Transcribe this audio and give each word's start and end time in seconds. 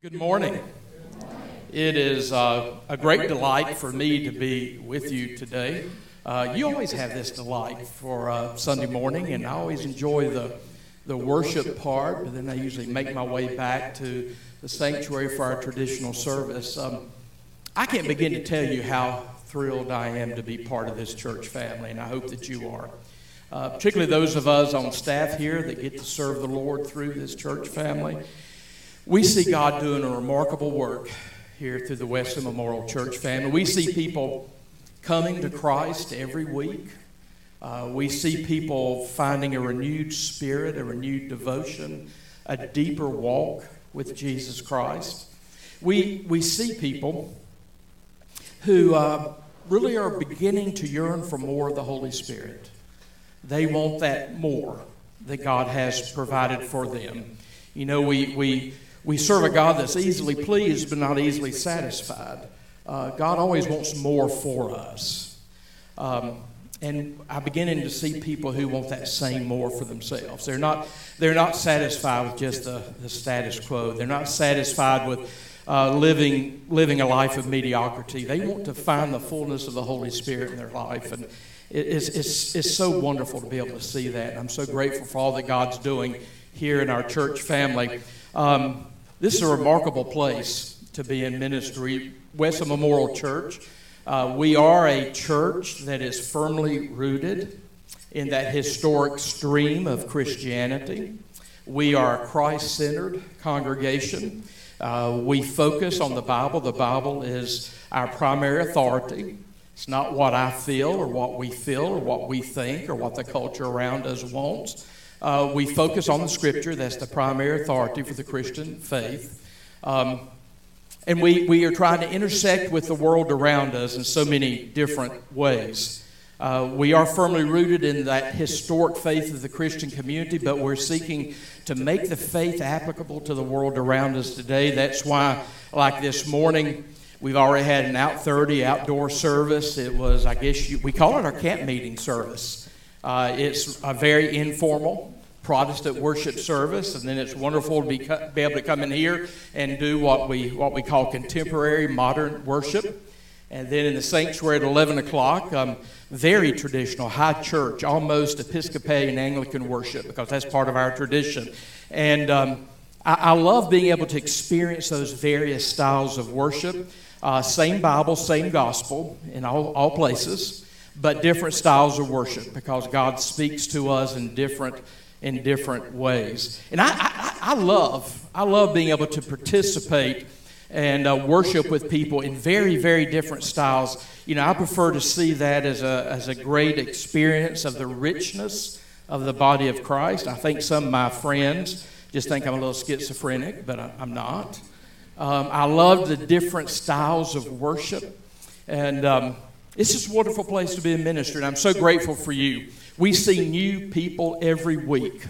Good 0.00 0.14
morning. 0.14 0.62
It 1.72 1.96
is 1.96 2.32
uh, 2.32 2.76
a 2.88 2.96
great 2.96 3.26
delight 3.26 3.76
for 3.76 3.90
me 3.90 4.26
to 4.26 4.30
be 4.30 4.78
with 4.78 5.10
you 5.10 5.36
today. 5.36 5.90
Uh, 6.24 6.52
you 6.54 6.66
always 6.66 6.92
have 6.92 7.14
this 7.14 7.32
delight 7.32 7.84
for 7.84 8.30
uh, 8.30 8.54
Sunday 8.54 8.86
morning, 8.86 9.32
and 9.32 9.44
I 9.44 9.50
always 9.50 9.84
enjoy 9.84 10.30
the, 10.30 10.54
the 11.06 11.16
worship 11.16 11.80
part, 11.80 12.22
but 12.22 12.32
then 12.32 12.48
I 12.48 12.54
usually 12.54 12.86
make 12.86 13.12
my 13.12 13.24
way 13.24 13.56
back 13.56 13.92
to 13.96 14.36
the 14.62 14.68
sanctuary 14.68 15.36
for 15.36 15.46
our 15.46 15.60
traditional 15.60 16.12
service. 16.12 16.78
Um, 16.78 17.10
I 17.74 17.84
can't 17.84 18.06
begin 18.06 18.34
to 18.34 18.44
tell 18.44 18.62
you 18.62 18.84
how 18.84 19.24
thrilled 19.46 19.90
I 19.90 20.10
am 20.10 20.36
to 20.36 20.44
be 20.44 20.58
part 20.58 20.86
of 20.86 20.96
this 20.96 21.12
church 21.12 21.48
family, 21.48 21.90
and 21.90 22.00
I 22.00 22.06
hope 22.06 22.28
that 22.28 22.48
you 22.48 22.68
are. 22.68 22.88
Uh, 23.50 23.70
particularly 23.70 24.08
those 24.08 24.36
of 24.36 24.46
us 24.46 24.74
on 24.74 24.92
staff 24.92 25.38
here 25.38 25.60
that 25.60 25.82
get 25.82 25.98
to 25.98 26.04
serve 26.04 26.38
the 26.38 26.46
Lord 26.46 26.86
through 26.86 27.14
this 27.14 27.34
church 27.34 27.66
family. 27.66 28.22
We 29.08 29.22
see 29.24 29.50
God 29.50 29.80
doing 29.80 30.04
a 30.04 30.10
remarkable 30.10 30.70
work 30.70 31.10
here 31.58 31.80
through 31.80 31.96
the 31.96 32.04
Wesley 32.04 32.44
Memorial 32.44 32.86
Church 32.86 33.16
family. 33.16 33.50
We 33.50 33.64
see 33.64 33.90
people 33.94 34.50
coming 35.00 35.40
to 35.40 35.48
Christ 35.48 36.12
every 36.12 36.44
week. 36.44 36.90
Uh, 37.62 37.88
we 37.90 38.10
see 38.10 38.44
people 38.44 39.06
finding 39.06 39.56
a 39.56 39.60
renewed 39.60 40.12
spirit, 40.12 40.76
a 40.76 40.84
renewed 40.84 41.30
devotion, 41.30 42.10
a 42.44 42.66
deeper 42.66 43.08
walk 43.08 43.64
with 43.94 44.14
Jesus 44.14 44.60
Christ. 44.60 45.24
We, 45.80 46.26
we 46.28 46.42
see 46.42 46.74
people 46.74 47.34
who 48.64 48.94
uh, 48.94 49.32
really 49.70 49.96
are 49.96 50.10
beginning 50.10 50.74
to 50.74 50.86
yearn 50.86 51.22
for 51.22 51.38
more 51.38 51.70
of 51.70 51.76
the 51.76 51.84
Holy 51.84 52.12
Spirit. 52.12 52.68
They 53.42 53.64
want 53.64 54.00
that 54.00 54.38
more 54.38 54.82
that 55.24 55.38
God 55.38 55.68
has 55.68 56.12
provided 56.12 56.62
for 56.62 56.86
them. 56.86 57.38
You 57.72 57.86
know, 57.86 58.02
we, 58.02 58.34
we 58.36 58.74
we 59.04 59.16
serve 59.16 59.44
a 59.44 59.50
God 59.50 59.78
that's 59.78 59.96
easily 59.96 60.34
pleased 60.34 60.90
but 60.90 60.98
not 60.98 61.18
easily 61.18 61.52
satisfied. 61.52 62.46
Uh, 62.86 63.10
God 63.10 63.38
always 63.38 63.68
wants 63.68 63.96
more 63.96 64.28
for 64.28 64.70
us. 64.72 65.38
Um, 65.96 66.42
and 66.80 67.18
I'm 67.28 67.42
beginning 67.42 67.82
to 67.82 67.90
see 67.90 68.20
people 68.20 68.52
who 68.52 68.68
want 68.68 68.90
that 68.90 69.08
same 69.08 69.46
more 69.46 69.68
for 69.68 69.84
themselves. 69.84 70.46
They're 70.46 70.58
not, 70.58 70.86
they're 71.18 71.34
not 71.34 71.56
satisfied 71.56 72.30
with 72.30 72.40
just 72.40 72.64
the, 72.64 72.82
the 73.02 73.08
status 73.08 73.58
quo. 73.58 73.92
They're 73.92 74.06
not 74.06 74.28
satisfied 74.28 75.08
with 75.08 75.28
uh, 75.66 75.92
living, 75.92 76.64
living 76.68 77.00
a 77.00 77.06
life 77.06 77.36
of 77.36 77.46
mediocrity. 77.46 78.24
They 78.24 78.46
want 78.46 78.64
to 78.66 78.74
find 78.74 79.12
the 79.12 79.20
fullness 79.20 79.66
of 79.66 79.74
the 79.74 79.82
Holy 79.82 80.10
Spirit 80.10 80.52
in 80.52 80.56
their 80.56 80.70
life. 80.70 81.10
And 81.10 81.26
it's, 81.68 82.08
it's, 82.08 82.54
it's 82.54 82.74
so 82.74 82.98
wonderful 83.00 83.40
to 83.40 83.46
be 83.46 83.58
able 83.58 83.76
to 83.76 83.80
see 83.80 84.08
that. 84.08 84.38
I'm 84.38 84.48
so 84.48 84.64
grateful 84.64 85.04
for 85.04 85.18
all 85.18 85.32
that 85.32 85.48
God's 85.48 85.78
doing 85.78 86.16
here 86.52 86.80
in 86.80 86.90
our 86.90 87.02
church 87.02 87.42
family. 87.42 88.00
Um, 88.34 88.86
this 89.20 89.34
is 89.34 89.42
a 89.42 89.46
remarkable 89.48 90.04
place 90.04 90.80
to 90.92 91.02
be 91.02 91.24
in 91.24 91.38
ministry. 91.38 92.12
Wesley 92.34 92.68
Memorial 92.68 93.14
Church. 93.16 93.60
Uh, 94.06 94.32
we 94.36 94.54
are 94.54 94.86
a 94.86 95.10
church 95.10 95.80
that 95.80 96.00
is 96.00 96.30
firmly 96.30 96.88
rooted 96.88 97.60
in 98.12 98.28
that 98.28 98.54
historic 98.54 99.18
stream 99.18 99.86
of 99.86 100.06
Christianity. 100.06 101.18
We 101.66 101.94
are 101.94 102.22
a 102.22 102.26
Christ 102.26 102.76
centered 102.76 103.22
congregation. 103.40 104.44
Uh, 104.80 105.20
we 105.22 105.42
focus 105.42 106.00
on 106.00 106.14
the 106.14 106.22
Bible. 106.22 106.60
The 106.60 106.72
Bible 106.72 107.22
is 107.22 107.74
our 107.90 108.06
primary 108.06 108.62
authority. 108.62 109.36
It's 109.74 109.88
not 109.88 110.12
what 110.12 110.32
I 110.32 110.52
feel 110.52 110.90
or 110.90 111.08
what 111.08 111.36
we 111.36 111.50
feel 111.50 111.84
or 111.84 111.98
what 111.98 112.28
we 112.28 112.40
think 112.40 112.88
or 112.88 112.94
what 112.94 113.16
the 113.16 113.24
culture 113.24 113.66
around 113.66 114.06
us 114.06 114.22
wants. 114.24 114.86
Uh, 115.20 115.50
we 115.52 115.66
focus 115.66 116.08
on 116.08 116.20
the 116.20 116.28
Scripture. 116.28 116.74
That's 116.74 116.96
the 116.96 117.06
primary 117.06 117.62
authority 117.62 118.02
for 118.02 118.14
the 118.14 118.24
Christian 118.24 118.76
faith. 118.76 119.44
Um, 119.82 120.28
and 121.06 121.20
we, 121.20 121.46
we 121.48 121.64
are 121.64 121.72
trying 121.72 122.00
to 122.00 122.10
intersect 122.10 122.70
with 122.70 122.86
the 122.86 122.94
world 122.94 123.32
around 123.32 123.74
us 123.74 123.96
in 123.96 124.04
so 124.04 124.24
many 124.24 124.64
different 124.64 125.34
ways. 125.34 126.04
Uh, 126.38 126.70
we 126.72 126.92
are 126.92 127.04
firmly 127.04 127.42
rooted 127.42 127.82
in 127.82 128.04
that 128.04 128.34
historic 128.34 128.96
faith 128.96 129.34
of 129.34 129.42
the 129.42 129.48
Christian 129.48 129.90
community, 129.90 130.38
but 130.38 130.58
we're 130.58 130.76
seeking 130.76 131.34
to 131.64 131.74
make 131.74 132.08
the 132.08 132.16
faith 132.16 132.60
applicable 132.60 133.20
to 133.22 133.34
the 133.34 133.42
world 133.42 133.76
around 133.76 134.16
us 134.16 134.36
today. 134.36 134.70
That's 134.70 135.04
why, 135.04 135.44
like 135.72 136.00
this 136.00 136.28
morning, 136.28 136.84
we've 137.20 137.34
already 137.34 137.64
had 137.64 137.86
an 137.86 137.96
out 137.96 138.22
30 138.22 138.64
outdoor 138.64 139.10
service. 139.10 139.78
It 139.78 139.94
was, 139.94 140.26
I 140.26 140.34
guess, 140.34 140.70
you, 140.70 140.78
we 140.78 140.92
call 140.92 141.18
it 141.18 141.24
our 141.24 141.32
camp 141.32 141.64
meeting 141.64 141.96
service. 141.96 142.67
Uh, 143.02 143.34
it's 143.36 143.80
a 143.84 143.94
very 143.94 144.36
informal 144.36 145.14
Protestant 145.48 145.96
worship 145.96 146.38
service, 146.38 146.94
and 146.94 147.08
then 147.08 147.16
it's 147.16 147.34
wonderful 147.34 147.82
to 147.82 147.88
be, 147.88 147.98
be 148.34 148.42
able 148.42 148.56
to 148.56 148.62
come 148.62 148.82
in 148.82 148.90
here 148.90 149.28
and 149.54 149.78
do 149.78 149.98
what 149.98 150.28
we, 150.28 150.50
what 150.50 150.74
we 150.74 150.82
call 150.82 151.10
contemporary 151.10 151.88
modern 151.88 152.44
worship. 152.44 153.10
And 153.50 153.70
then 153.70 153.86
in 153.86 153.94
the 153.94 154.02
sanctuary 154.02 154.56
at 154.56 154.62
11 154.62 154.98
o'clock, 154.98 155.54
um, 155.54 155.76
very 156.10 156.52
traditional, 156.52 157.08
high 157.08 157.40
church, 157.40 157.82
almost 157.82 158.40
Episcopalian 158.40 159.16
Anglican 159.16 159.68
worship, 159.68 160.06
because 160.06 160.28
that's 160.28 160.44
part 160.44 160.68
of 160.68 160.76
our 160.76 160.94
tradition. 160.94 161.48
And 161.90 162.30
um, 162.30 162.68
I, 163.06 163.14
I, 163.14 163.32
love 163.32 163.70
being 163.70 163.86
able 163.86 164.04
to 164.04 164.18
experience 164.18 164.90
those 164.90 165.12
various 165.12 165.66
styles 165.66 166.18
of 166.18 166.30
worship. 166.30 166.90
Uh, 167.22 167.40
same 167.40 167.80
Bible, 167.80 168.16
same 168.16 168.50
gospel 168.50 169.16
in 169.32 169.46
all, 169.46 169.72
all 169.72 169.92
places 169.92 170.67
but 171.00 171.22
different 171.22 171.54
styles 171.54 171.98
of 171.98 172.10
worship 172.10 172.52
because 172.54 172.86
God 172.88 173.20
speaks 173.20 173.66
to 173.68 173.90
us 173.90 174.16
in 174.16 174.34
different 174.34 174.76
in 175.20 175.42
different 175.42 175.92
ways. 175.94 176.62
And 176.70 176.80
I, 176.80 176.88
I, 176.90 177.38
I 177.40 177.54
love 177.54 178.28
I 178.34 178.44
love 178.44 178.74
being 178.74 178.90
able 178.90 179.06
to 179.06 179.22
participate 179.22 180.26
and 180.70 181.06
uh, 181.06 181.16
worship 181.16 181.70
with 181.70 181.88
people 181.88 182.20
in 182.20 182.34
very 182.34 182.76
very 182.76 183.06
different 183.06 183.44
styles. 183.44 184.04
You 184.26 184.34
know, 184.34 184.44
I 184.44 184.54
prefer 184.54 184.92
to 184.92 185.00
see 185.00 185.32
that 185.34 185.64
as 185.64 185.82
a 185.82 186.06
as 186.10 186.28
a 186.28 186.34
great 186.34 186.78
experience 186.78 187.64
of 187.64 187.74
the 187.74 187.86
richness 187.86 188.82
of 189.08 189.24
the 189.24 189.32
body 189.32 189.68
of 189.68 189.82
Christ. 189.82 190.26
I 190.26 190.34
think 190.34 190.60
some 190.60 190.84
of 190.84 190.90
my 190.90 191.08
friends 191.08 191.86
just 192.12 192.28
think 192.28 192.46
I'm 192.46 192.54
a 192.54 192.56
little 192.56 192.72
schizophrenic, 192.72 193.66
but 193.66 193.78
I, 193.78 193.92
am 193.98 194.14
not. 194.14 194.60
Um, 195.16 195.48
I 195.50 195.64
love 195.64 196.08
the 196.08 196.16
different 196.16 196.70
styles 196.70 197.34
of 197.34 197.60
worship, 197.60 198.18
and 198.66 199.04
um, 199.04 199.36
it's 199.78 199.92
just 199.92 200.10
a 200.10 200.12
wonderful 200.12 200.42
place 200.42 200.74
to 200.74 200.80
be 200.80 200.92
in 200.92 201.04
ministry, 201.04 201.36
and 201.36 201.46
I'm 201.46 201.54
so 201.54 201.72
grateful 201.72 202.16
for 202.16 202.32
you. 202.32 202.66
We 202.98 203.12
see 203.12 203.48
new 203.48 203.90
people 203.90 204.36
every 204.42 204.76
week 204.76 205.24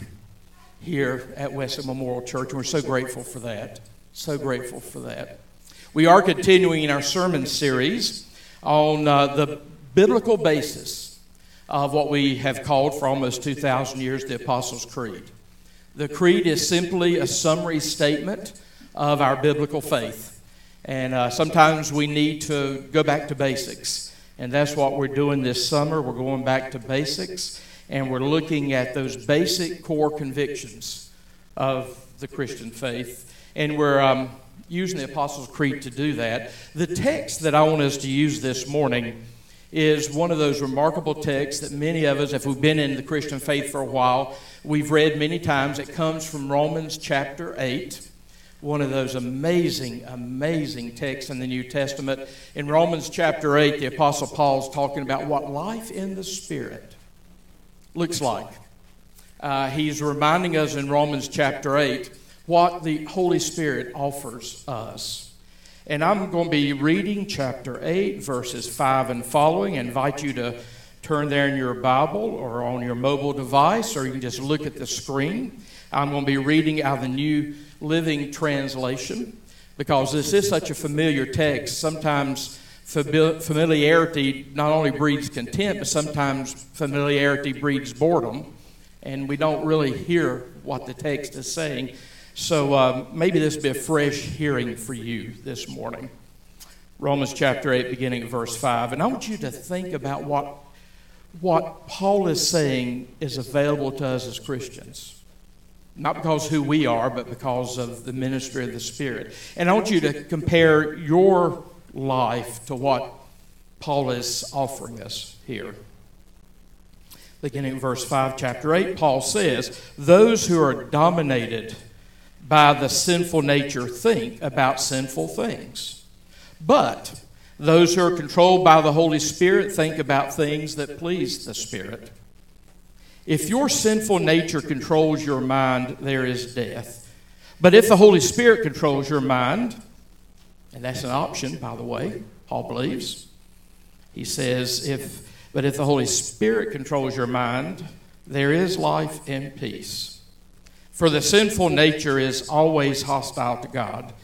here 0.81 1.29
at 1.37 1.53
Wesley 1.53 1.85
Memorial 1.85 2.23
Church, 2.23 2.49
and 2.49 2.57
we're 2.57 2.63
so 2.63 2.81
grateful 2.81 3.23
for 3.23 3.41
that. 3.41 3.81
So 4.15 4.39
grateful 4.39 4.81
for 4.81 5.01
that. 5.01 5.41
We 5.93 6.07
are 6.07 6.23
continuing 6.23 6.83
in 6.83 6.89
our 6.89 7.03
sermon 7.03 7.45
series 7.45 8.27
on 8.63 9.07
uh, 9.07 9.37
the 9.37 9.61
biblical 9.95 10.39
basis 10.39 11.21
of 11.69 11.93
what 11.93 12.09
we 12.09 12.37
have 12.37 12.63
called 12.63 12.99
for 12.99 13.07
almost 13.07 13.43
2,000 13.43 14.01
years 14.01 14.25
the 14.25 14.37
Apostles' 14.37 14.87
Creed. 14.87 15.25
The 15.95 16.09
Creed 16.09 16.47
is 16.47 16.67
simply 16.67 17.19
a 17.19 17.27
summary 17.27 17.81
statement 17.81 18.59
of 18.95 19.21
our 19.21 19.37
biblical 19.37 19.83
faith. 19.83 20.41
And 20.87 21.13
uh, 21.13 21.29
sometimes 21.29 21.93
we 21.93 22.07
need 22.07 22.41
to 22.43 22.81
go 22.93 23.03
back 23.03 23.29
to 23.29 23.35
basics. 23.35 24.08
And 24.39 24.53
that's 24.53 24.77
what 24.77 24.97
we're 24.97 25.09
doing 25.09 25.43
this 25.43 25.69
summer. 25.69 26.01
We're 26.01 26.13
going 26.13 26.45
back 26.45 26.71
to 26.73 26.79
basics 26.79 27.63
and 27.89 28.11
we're 28.11 28.21
looking 28.21 28.73
at 28.73 28.95
those 28.95 29.17
basic 29.17 29.83
core 29.83 30.11
convictions 30.11 31.11
of 31.57 32.07
the 32.21 32.29
Christian 32.29 32.71
faith. 32.71 33.35
And 33.57 33.77
we're 33.77 34.01
um, 34.01 34.31
using 34.69 34.99
the 34.99 35.07
Apostles' 35.07 35.49
Creed 35.49 35.83
to 35.83 35.91
do 35.91 36.15
that. 36.15 36.53
The 36.75 36.87
text 36.87 37.41
that 37.41 37.55
I 37.55 37.63
want 37.63 37.83
us 37.83 37.97
to 37.99 38.09
use 38.09 38.41
this 38.41 38.69
morning 38.69 39.25
is 39.73 40.11
one 40.11 40.31
of 40.31 40.39
those 40.39 40.61
remarkable 40.63 41.15
texts 41.15 41.69
that 41.69 41.77
many 41.77 42.05
of 42.05 42.21
us, 42.21 42.33
if 42.33 42.47
we've 42.47 42.61
been 42.61 42.79
in 42.79 42.95
the 42.95 43.03
Christian 43.03 43.39
faith 43.39 43.71
for 43.71 43.81
a 43.81 43.85
while, 43.85 44.37
we've 44.65 44.91
read 44.91 45.19
many 45.19 45.39
times. 45.39 45.79
It 45.79 45.93
comes 45.93 46.29
from 46.29 46.51
Romans 46.51 46.97
chapter 46.97 47.55
8 47.59 48.09
one 48.61 48.81
of 48.81 48.91
those 48.91 49.15
amazing, 49.15 50.05
amazing 50.05 50.95
texts 50.95 51.31
in 51.31 51.39
the 51.39 51.47
New 51.47 51.63
Testament. 51.63 52.29
In 52.55 52.67
Romans 52.67 53.09
chapter 53.09 53.57
8, 53.57 53.79
the 53.79 53.87
Apostle 53.87 54.27
Paul's 54.27 54.69
talking 54.75 55.03
about 55.03 55.27
what 55.27 55.51
life 55.51 55.91
in 55.91 56.17
the 56.17 56.25
Spirit 56.25 56.97
looks 57.95 58.21
like. 58.21 58.49
Uh, 59.41 59.71
he's 59.71 60.03
reminding 60.03 60.57
us 60.57 60.75
in 60.75 60.91
Romans 60.91 61.29
chapter 61.29 61.79
8 61.79 62.11
what 62.47 62.83
the 62.83 63.05
Holy 63.05 63.39
Spirit 63.39 63.93
offers 63.95 64.65
us. 64.67 65.33
And 65.87 66.03
I'm 66.03 66.31
going 66.31 66.45
to 66.45 66.51
be 66.51 66.73
reading 66.73 67.27
chapter 67.27 67.79
8, 67.83 68.23
verses 68.23 68.69
5 68.69 69.11
and 69.11 69.25
following. 69.25 69.77
I 69.77 69.81
invite 69.81 70.25
you 70.25 70.33
to 70.35 70.59
turn 71.03 71.29
there 71.29 71.47
in 71.47 71.57
your 71.57 71.75
Bible 71.75 72.21
or 72.21 72.65
on 72.65 72.83
your 72.83 72.97
mobile 72.97 73.33
device, 73.33 73.97
or 73.97 74.05
you 74.05 74.13
can 74.13 74.21
just 74.21 74.41
look 74.41 74.67
at 74.67 74.75
the 74.75 74.87
screen. 74.87 75.61
I'm 75.93 76.11
going 76.11 76.23
to 76.23 76.27
be 76.27 76.37
reading 76.37 76.83
out 76.83 76.99
of 76.99 77.03
the 77.03 77.09
New 77.09 77.55
Living 77.81 78.31
Translation 78.31 79.37
because 79.79 80.13
this 80.13 80.33
is 80.35 80.49
such 80.49 80.71
a 80.71 80.75
familiar 80.75 81.25
text. 81.25 81.79
Sometimes 81.79 82.59
familiarity 82.85 84.51
not 84.53 84.73
only 84.73 84.91
breeds 84.91 85.29
contempt, 85.29 85.81
but 85.81 85.87
sometimes 85.87 86.53
familiarity 86.73 87.53
breeds 87.53 87.93
boredom, 87.93 88.53
and 89.03 89.29
we 89.29 89.37
don't 89.37 89.65
really 89.65 89.97
hear 89.97 90.47
what 90.65 90.85
the 90.87 90.93
text 90.93 91.37
is 91.37 91.51
saying. 91.51 91.97
So 92.35 92.75
uh, 92.75 93.07
maybe 93.13 93.39
this 93.39 93.57
will 93.57 93.63
be 93.63 93.69
a 93.71 93.75
fresh 93.75 94.17
hearing 94.17 94.77
for 94.77 94.95
you 94.95 95.33
this 95.45 95.69
morning. 95.69 96.11
Romans 96.99 97.33
chapter 97.33 97.73
8, 97.73 97.91
beginning 97.91 98.25
of 98.25 98.31
verse 98.31 98.57
5. 98.57 98.93
And 98.93 99.03
I 99.03 99.07
want 99.07 99.29
you 99.29 99.37
to 99.39 99.51
think 99.51 99.93
about 99.93 100.25
what, 100.25 100.57
what 101.41 101.87
Paul 101.87 102.27
is 102.27 102.47
saying 102.49 103.09
is 103.21 103.39
available 103.39 103.93
to 103.93 104.07
us 104.07 104.27
as 104.27 104.41
Christians. 104.41 105.18
Not 105.99 106.15
because 106.15 106.49
who 106.49 106.63
we 106.63 106.87
are, 106.87 107.11
but 107.11 107.29
because 107.29 107.77
of 107.77 108.05
the 108.05 108.13
ministry 108.13 108.65
of 108.65 108.73
the 108.73 108.81
Spirit. 108.81 109.35
And 109.57 109.69
I 109.69 109.73
want 109.73 109.91
you 109.91 110.01
to 110.01 110.25
compare 110.25 110.95
your 110.95 111.65
life 111.93 112.65
to 112.67 112.75
what 112.75 113.13
Paul 113.81 114.11
is 114.11 114.51
offering 114.55 115.03
us 115.03 115.37
here. 115.47 115.75
Beginning 117.43 117.73
in 117.73 117.81
verse 117.81 118.05
5, 118.05 118.37
chapter 118.37 118.75
8, 118.75 118.97
Paul 118.97 119.21
says, 119.21 119.81
Those 119.99 120.47
who 120.47 120.61
are 120.63 120.85
dominated 120.85 121.77
by 122.47 122.73
the 122.73 122.89
sinful 122.89 123.43
nature 123.43 123.87
think 123.87 124.41
about 124.41 124.81
sinful 124.81 125.29
things 125.29 125.99
but 126.61 127.21
those 127.59 127.95
who 127.95 128.03
are 128.03 128.17
controlled 128.17 128.65
by 128.65 128.81
the 128.81 128.93
Holy 128.93 129.19
Spirit 129.19 129.73
think 129.73 129.99
about 129.99 130.35
things 130.35 130.77
that 130.77 130.99
please 130.99 131.45
the 131.45 131.55
Spirit. 131.55 132.11
If 133.29 133.51
your 133.51 133.69
sinful 133.69 134.21
nature 134.21 134.63
controls 134.63 135.23
your 135.23 135.43
mind, 135.43 135.99
there 136.01 136.25
is 136.25 136.55
death. 136.55 137.15
But 137.61 137.75
if 137.75 137.87
the 137.87 137.97
Holy 137.99 138.21
Spirit 138.21 138.63
controls 138.63 139.11
your 139.11 139.21
mind, 139.21 139.77
and 140.73 140.83
that's 140.83 141.05
an 141.05 141.11
option, 141.11 141.59
by 141.59 141.77
the 141.77 141.83
way, 141.83 142.23
Paul 142.47 142.69
believes, 142.69 143.27
he 144.15 144.25
says, 144.25 144.89
if, 144.89 145.31
but 145.53 145.67
if 145.67 145.77
the 145.77 145.85
Holy 145.85 146.07
Spirit 146.07 146.73
controls 146.73 147.19
your 147.19 147.27
mind, 147.27 147.87
there 148.27 148.51
is 148.51 148.79
life 148.79 149.21
and 149.29 149.55
peace. 149.55 150.23
For 150.91 151.11
the 151.11 151.21
sinful 151.21 151.69
nature 151.69 152.19
is 152.19 152.49
always 152.49 153.03
hostile 153.03 153.61
to 153.61 153.69
God. 153.69 154.15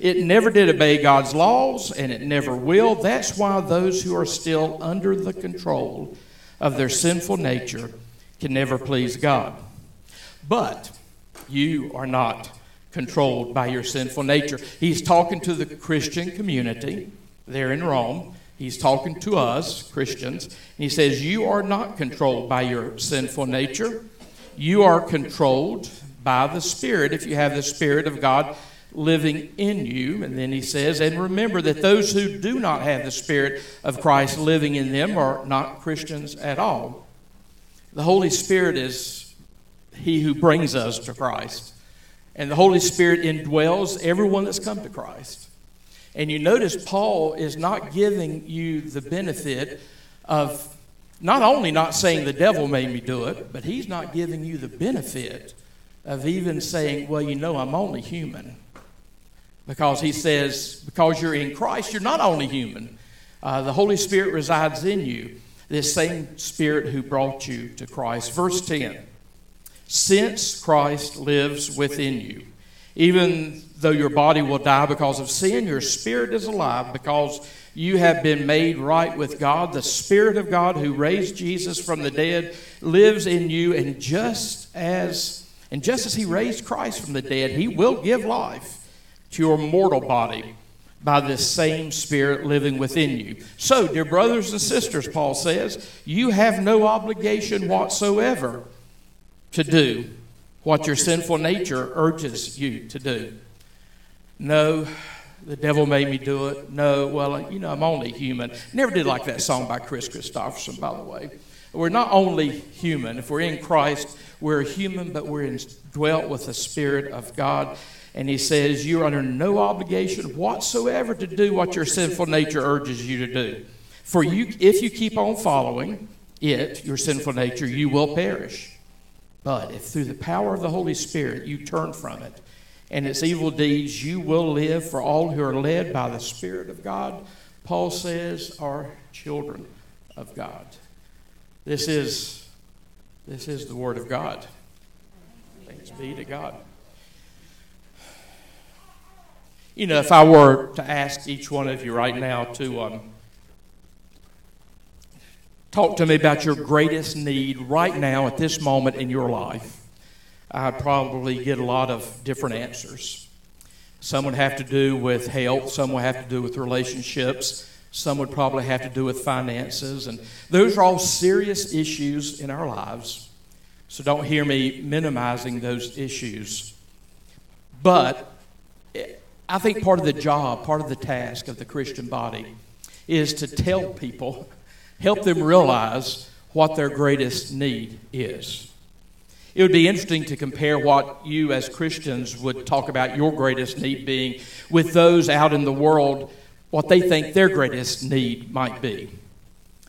It 0.00 0.24
never 0.24 0.48
did 0.48 0.70
obey 0.70 1.02
God's 1.02 1.34
laws, 1.34 1.92
and 1.92 2.10
it 2.10 2.22
never 2.22 2.56
will. 2.56 2.94
That's 2.94 3.36
why 3.36 3.60
those 3.60 4.02
who 4.02 4.16
are 4.16 4.24
still 4.24 4.82
under 4.82 5.14
the 5.14 5.34
control 5.34 6.16
of 6.60 6.78
their 6.78 6.88
sinful 6.88 7.36
nature 7.36 7.90
can 8.40 8.52
never 8.52 8.78
please 8.78 9.16
God. 9.16 9.54
But 10.48 10.90
you 11.48 11.92
are 11.94 12.06
not 12.06 12.50
controlled 12.92 13.54
by 13.54 13.66
your 13.66 13.82
sinful 13.82 14.22
nature. 14.22 14.58
He's 14.78 15.02
talking 15.02 15.40
to 15.40 15.54
the 15.54 15.66
Christian 15.66 16.30
community 16.30 17.10
there 17.46 17.72
in 17.72 17.82
Rome. 17.82 18.34
He's 18.56 18.78
talking 18.78 19.18
to 19.20 19.36
us, 19.36 19.90
Christians. 19.90 20.44
And 20.44 20.54
he 20.76 20.88
says, 20.88 21.24
You 21.24 21.44
are 21.44 21.62
not 21.62 21.96
controlled 21.96 22.48
by 22.48 22.62
your 22.62 22.98
sinful 22.98 23.46
nature. 23.46 24.04
You 24.56 24.84
are 24.84 25.00
controlled 25.00 25.90
by 26.22 26.46
the 26.46 26.60
Spirit 26.60 27.12
if 27.12 27.26
you 27.26 27.34
have 27.34 27.54
the 27.54 27.62
Spirit 27.62 28.06
of 28.06 28.20
God 28.20 28.56
living 28.92 29.52
in 29.58 29.84
you. 29.84 30.22
And 30.22 30.38
then 30.38 30.52
he 30.52 30.62
says, 30.62 31.00
and 31.00 31.20
remember 31.20 31.60
that 31.60 31.82
those 31.82 32.12
who 32.12 32.38
do 32.38 32.58
not 32.58 32.82
have 32.82 33.04
the 33.04 33.10
Spirit 33.10 33.62
of 33.82 34.00
Christ 34.00 34.38
living 34.38 34.76
in 34.76 34.92
them 34.92 35.18
are 35.18 35.44
not 35.44 35.80
Christians 35.80 36.36
at 36.36 36.58
all. 36.58 37.03
The 37.94 38.02
Holy 38.02 38.30
Spirit 38.30 38.76
is 38.76 39.34
he 39.94 40.20
who 40.20 40.34
brings 40.34 40.74
us 40.74 40.98
to 41.00 41.14
Christ. 41.14 41.72
And 42.36 42.50
the 42.50 42.56
Holy 42.56 42.80
Spirit 42.80 43.20
indwells 43.20 44.02
everyone 44.02 44.44
that's 44.44 44.58
come 44.58 44.82
to 44.82 44.88
Christ. 44.88 45.48
And 46.16 46.30
you 46.30 46.38
notice 46.38 46.82
Paul 46.84 47.34
is 47.34 47.56
not 47.56 47.92
giving 47.92 48.48
you 48.48 48.80
the 48.80 49.00
benefit 49.00 49.80
of 50.24 50.76
not 51.20 51.42
only 51.42 51.70
not 51.70 51.94
saying 51.94 52.24
the 52.24 52.32
devil 52.32 52.66
made 52.68 52.90
me 52.90 53.00
do 53.00 53.24
it, 53.24 53.52
but 53.52 53.64
he's 53.64 53.88
not 53.88 54.12
giving 54.12 54.44
you 54.44 54.58
the 54.58 54.68
benefit 54.68 55.54
of 56.04 56.26
even 56.26 56.60
saying, 56.60 57.08
well, 57.08 57.22
you 57.22 57.34
know, 57.34 57.56
I'm 57.56 57.74
only 57.74 58.00
human. 58.00 58.56
Because 59.66 60.00
he 60.00 60.12
says, 60.12 60.82
because 60.84 61.22
you're 61.22 61.34
in 61.34 61.54
Christ, 61.54 61.92
you're 61.92 62.02
not 62.02 62.20
only 62.20 62.46
human. 62.46 62.98
Uh, 63.42 63.62
the 63.62 63.72
Holy 63.72 63.96
Spirit 63.96 64.34
resides 64.34 64.84
in 64.84 65.06
you, 65.06 65.40
this 65.68 65.94
same 65.94 66.38
Spirit 66.38 66.88
who 66.88 67.02
brought 67.02 67.48
you 67.48 67.68
to 67.70 67.86
Christ. 67.86 68.32
Verse 68.32 68.60
10 68.60 69.04
Since 69.86 70.62
Christ 70.62 71.16
lives 71.16 71.76
within 71.76 72.20
you, 72.20 72.46
even 72.96 73.62
though 73.78 73.90
your 73.90 74.10
body 74.10 74.42
will 74.42 74.58
die 74.58 74.86
because 74.86 75.20
of 75.20 75.30
sin, 75.30 75.66
your 75.66 75.80
spirit 75.80 76.32
is 76.32 76.44
alive 76.44 76.92
because 76.92 77.50
you 77.74 77.98
have 77.98 78.22
been 78.22 78.46
made 78.46 78.78
right 78.78 79.16
with 79.16 79.40
God. 79.40 79.72
The 79.72 79.82
Spirit 79.82 80.36
of 80.36 80.48
God 80.48 80.76
who 80.76 80.94
raised 80.94 81.36
Jesus 81.36 81.84
from 81.84 82.02
the 82.02 82.10
dead 82.10 82.54
lives 82.80 83.26
in 83.26 83.50
you, 83.50 83.74
and 83.74 84.00
just 84.00 84.74
as 84.76 85.50
and 85.70 85.82
just 85.82 86.06
as 86.06 86.14
he 86.14 86.24
raised 86.24 86.64
Christ 86.64 87.02
from 87.02 87.14
the 87.14 87.22
dead, 87.22 87.50
he 87.50 87.66
will 87.66 88.00
give 88.00 88.24
life 88.24 88.88
to 89.32 89.42
your 89.42 89.58
mortal 89.58 90.00
body 90.00 90.54
by 91.04 91.20
this 91.20 91.48
same 91.48 91.92
Spirit 91.92 92.46
living 92.46 92.78
within 92.78 93.10
you. 93.10 93.36
So, 93.58 93.86
dear 93.86 94.06
brothers 94.06 94.50
and 94.52 94.60
sisters, 94.60 95.06
Paul 95.06 95.34
says, 95.34 95.92
you 96.06 96.30
have 96.30 96.62
no 96.62 96.86
obligation 96.86 97.68
whatsoever 97.68 98.64
to 99.52 99.62
do 99.62 100.10
what 100.62 100.86
your 100.86 100.96
sinful 100.96 101.38
nature 101.38 101.92
urges 101.94 102.58
you 102.58 102.88
to 102.88 102.98
do. 102.98 103.34
No, 104.38 104.86
the 105.44 105.56
devil 105.56 105.84
made 105.84 106.08
me 106.08 106.16
do 106.16 106.48
it. 106.48 106.70
No, 106.70 107.06
well, 107.06 107.52
you 107.52 107.58
know, 107.58 107.70
I'm 107.70 107.82
only 107.82 108.10
human. 108.10 108.50
Never 108.72 108.90
did 108.90 109.04
like 109.04 109.26
that 109.26 109.42
song 109.42 109.68
by 109.68 109.78
Chris 109.78 110.08
Kristofferson, 110.08 110.80
by 110.80 110.96
the 110.96 111.02
way. 111.02 111.30
We're 111.74 111.90
not 111.90 112.10
only 112.12 112.50
human. 112.50 113.18
If 113.18 113.30
we're 113.30 113.40
in 113.40 113.62
Christ, 113.62 114.16
we're 114.40 114.62
human, 114.62 115.12
but 115.12 115.26
we're 115.26 115.58
dwelt 115.92 116.28
with 116.28 116.46
the 116.46 116.54
Spirit 116.54 117.12
of 117.12 117.36
God. 117.36 117.76
And 118.14 118.28
he 118.28 118.38
says, 118.38 118.86
You're 118.86 119.04
under 119.04 119.22
no 119.22 119.58
obligation 119.58 120.36
whatsoever 120.36 121.14
to 121.14 121.26
do 121.26 121.52
what 121.52 121.74
your 121.74 121.84
sinful 121.84 122.26
nature 122.26 122.60
urges 122.60 123.06
you 123.08 123.26
to 123.26 123.32
do. 123.32 123.66
For 124.04 124.22
you, 124.22 124.54
if 124.60 124.82
you 124.82 124.90
keep 124.90 125.18
on 125.18 125.36
following 125.36 126.08
it, 126.40 126.84
your 126.84 126.96
sinful 126.96 127.32
nature, 127.32 127.66
you 127.66 127.88
will 127.88 128.14
perish. 128.14 128.70
But 129.42 129.72
if 129.72 129.84
through 129.84 130.04
the 130.04 130.14
power 130.14 130.54
of 130.54 130.60
the 130.60 130.70
Holy 130.70 130.94
Spirit 130.94 131.46
you 131.46 131.64
turn 131.64 131.92
from 131.92 132.22
it 132.22 132.40
and 132.90 133.06
its 133.06 133.22
evil 133.22 133.50
deeds, 133.50 134.04
you 134.04 134.20
will 134.20 134.52
live. 134.52 134.88
For 134.88 135.02
all 135.02 135.30
who 135.30 135.42
are 135.42 135.54
led 135.54 135.92
by 135.92 136.08
the 136.08 136.20
Spirit 136.20 136.70
of 136.70 136.84
God, 136.84 137.26
Paul 137.64 137.90
says, 137.90 138.56
are 138.60 138.90
children 139.12 139.66
of 140.16 140.34
God. 140.34 140.66
This 141.64 141.88
is, 141.88 142.46
this 143.26 143.48
is 143.48 143.66
the 143.66 143.74
Word 143.74 143.96
of 143.96 144.08
God. 144.08 144.46
Thanks 145.66 145.90
be 145.90 146.14
to 146.14 146.24
God. 146.24 146.54
You 149.76 149.88
know, 149.88 149.98
if 149.98 150.12
I 150.12 150.22
were 150.22 150.72
to 150.76 150.88
ask 150.88 151.26
each 151.26 151.50
one 151.50 151.66
of 151.66 151.84
you 151.84 151.92
right 151.92 152.16
now 152.16 152.44
to 152.44 152.80
um, 152.80 153.00
talk 155.72 155.96
to 155.96 156.06
me 156.06 156.14
about 156.14 156.44
your 156.44 156.54
greatest 156.54 157.16
need 157.16 157.58
right 157.58 157.96
now 157.96 158.28
at 158.28 158.36
this 158.36 158.60
moment 158.60 158.94
in 158.94 159.10
your 159.10 159.28
life, 159.28 159.80
I'd 160.48 160.78
probably 160.78 161.42
get 161.42 161.58
a 161.58 161.64
lot 161.64 161.90
of 161.90 162.20
different 162.22 162.54
answers. 162.54 163.28
Some 163.98 164.24
would 164.26 164.36
have 164.36 164.54
to 164.58 164.64
do 164.64 164.94
with 164.94 165.26
health, 165.26 165.72
some 165.72 165.92
would 165.92 166.02
have 166.02 166.22
to 166.22 166.28
do 166.28 166.40
with 166.40 166.56
relationships, 166.56 167.68
some 167.90 168.18
would 168.18 168.30
probably 168.30 168.62
have 168.62 168.82
to 168.82 168.88
do 168.88 169.04
with 169.04 169.22
finances, 169.22 170.06
and 170.06 170.20
those 170.50 170.78
are 170.78 170.84
all 170.84 171.00
serious 171.00 171.74
issues 171.74 172.40
in 172.40 172.48
our 172.48 172.68
lives. 172.68 173.28
So 173.88 174.04
don't 174.04 174.24
hear 174.24 174.44
me 174.44 174.80
minimizing 174.82 175.58
those 175.58 175.98
issues. 175.98 176.74
But 177.82 178.30
I 179.48 179.58
think 179.58 179.82
part 179.82 179.98
of 179.98 180.04
the 180.06 180.12
job, 180.12 180.64
part 180.64 180.80
of 180.80 180.88
the 180.88 180.96
task 180.96 181.48
of 181.48 181.58
the 181.58 181.64
Christian 181.64 182.06
body 182.06 182.46
is 183.06 183.34
to 183.34 183.46
tell 183.46 183.92
people, 183.92 184.48
help 185.00 185.22
them 185.22 185.42
realize 185.42 186.30
what 186.52 186.76
their 186.76 186.88
greatest 186.88 187.52
need 187.52 187.98
is. 188.12 188.70
It 189.54 189.62
would 189.62 189.72
be 189.72 189.86
interesting 189.86 190.24
to 190.26 190.36
compare 190.36 190.78
what 190.78 191.26
you 191.26 191.52
as 191.52 191.68
Christians 191.68 192.36
would 192.36 192.66
talk 192.66 192.88
about 192.88 193.16
your 193.16 193.32
greatest 193.32 193.78
need 193.78 194.04
being 194.06 194.40
with 194.70 194.92
those 194.92 195.28
out 195.28 195.52
in 195.52 195.64
the 195.64 195.72
world, 195.72 196.32
what 196.70 196.88
they 196.88 197.00
think 197.00 197.34
their 197.34 197.48
greatest 197.48 198.02
need 198.02 198.52
might 198.52 198.80
be. 198.80 199.10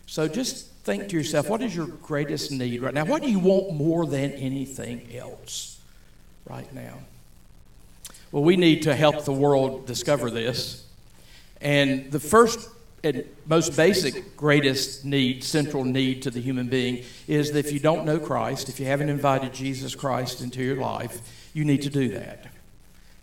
So 0.05 0.27
just 0.27 0.67
think 0.83 1.09
to 1.09 1.15
yourself, 1.17 1.49
what 1.49 1.61
is 1.61 1.75
your 1.75 1.87
greatest 1.87 2.51
need 2.51 2.81
right 2.81 2.93
now? 2.93 3.05
What 3.05 3.23
do 3.23 3.31
you 3.31 3.39
want 3.39 3.73
more 3.73 4.05
than 4.05 4.33
anything 4.33 5.07
else 5.15 5.79
right 6.47 6.71
now? 6.73 6.99
Well, 8.35 8.43
we 8.43 8.57
need 8.57 8.81
to 8.81 8.93
help 8.93 9.23
the 9.23 9.31
world 9.31 9.85
discover 9.85 10.29
this. 10.29 10.85
And 11.61 12.11
the 12.11 12.19
first 12.19 12.69
and 13.01 13.23
most 13.45 13.77
basic, 13.77 14.35
greatest 14.35 15.05
need, 15.05 15.41
central 15.41 15.85
need 15.85 16.23
to 16.23 16.31
the 16.31 16.41
human 16.41 16.67
being 16.67 17.05
is 17.29 17.53
that 17.53 17.65
if 17.65 17.71
you 17.71 17.79
don't 17.79 18.03
know 18.03 18.19
Christ, 18.19 18.67
if 18.67 18.77
you 18.77 18.87
haven't 18.87 19.07
invited 19.07 19.53
Jesus 19.53 19.95
Christ 19.95 20.41
into 20.41 20.61
your 20.61 20.75
life, 20.75 21.21
you 21.53 21.63
need 21.63 21.83
to 21.83 21.89
do 21.89 22.09
that. 22.09 22.47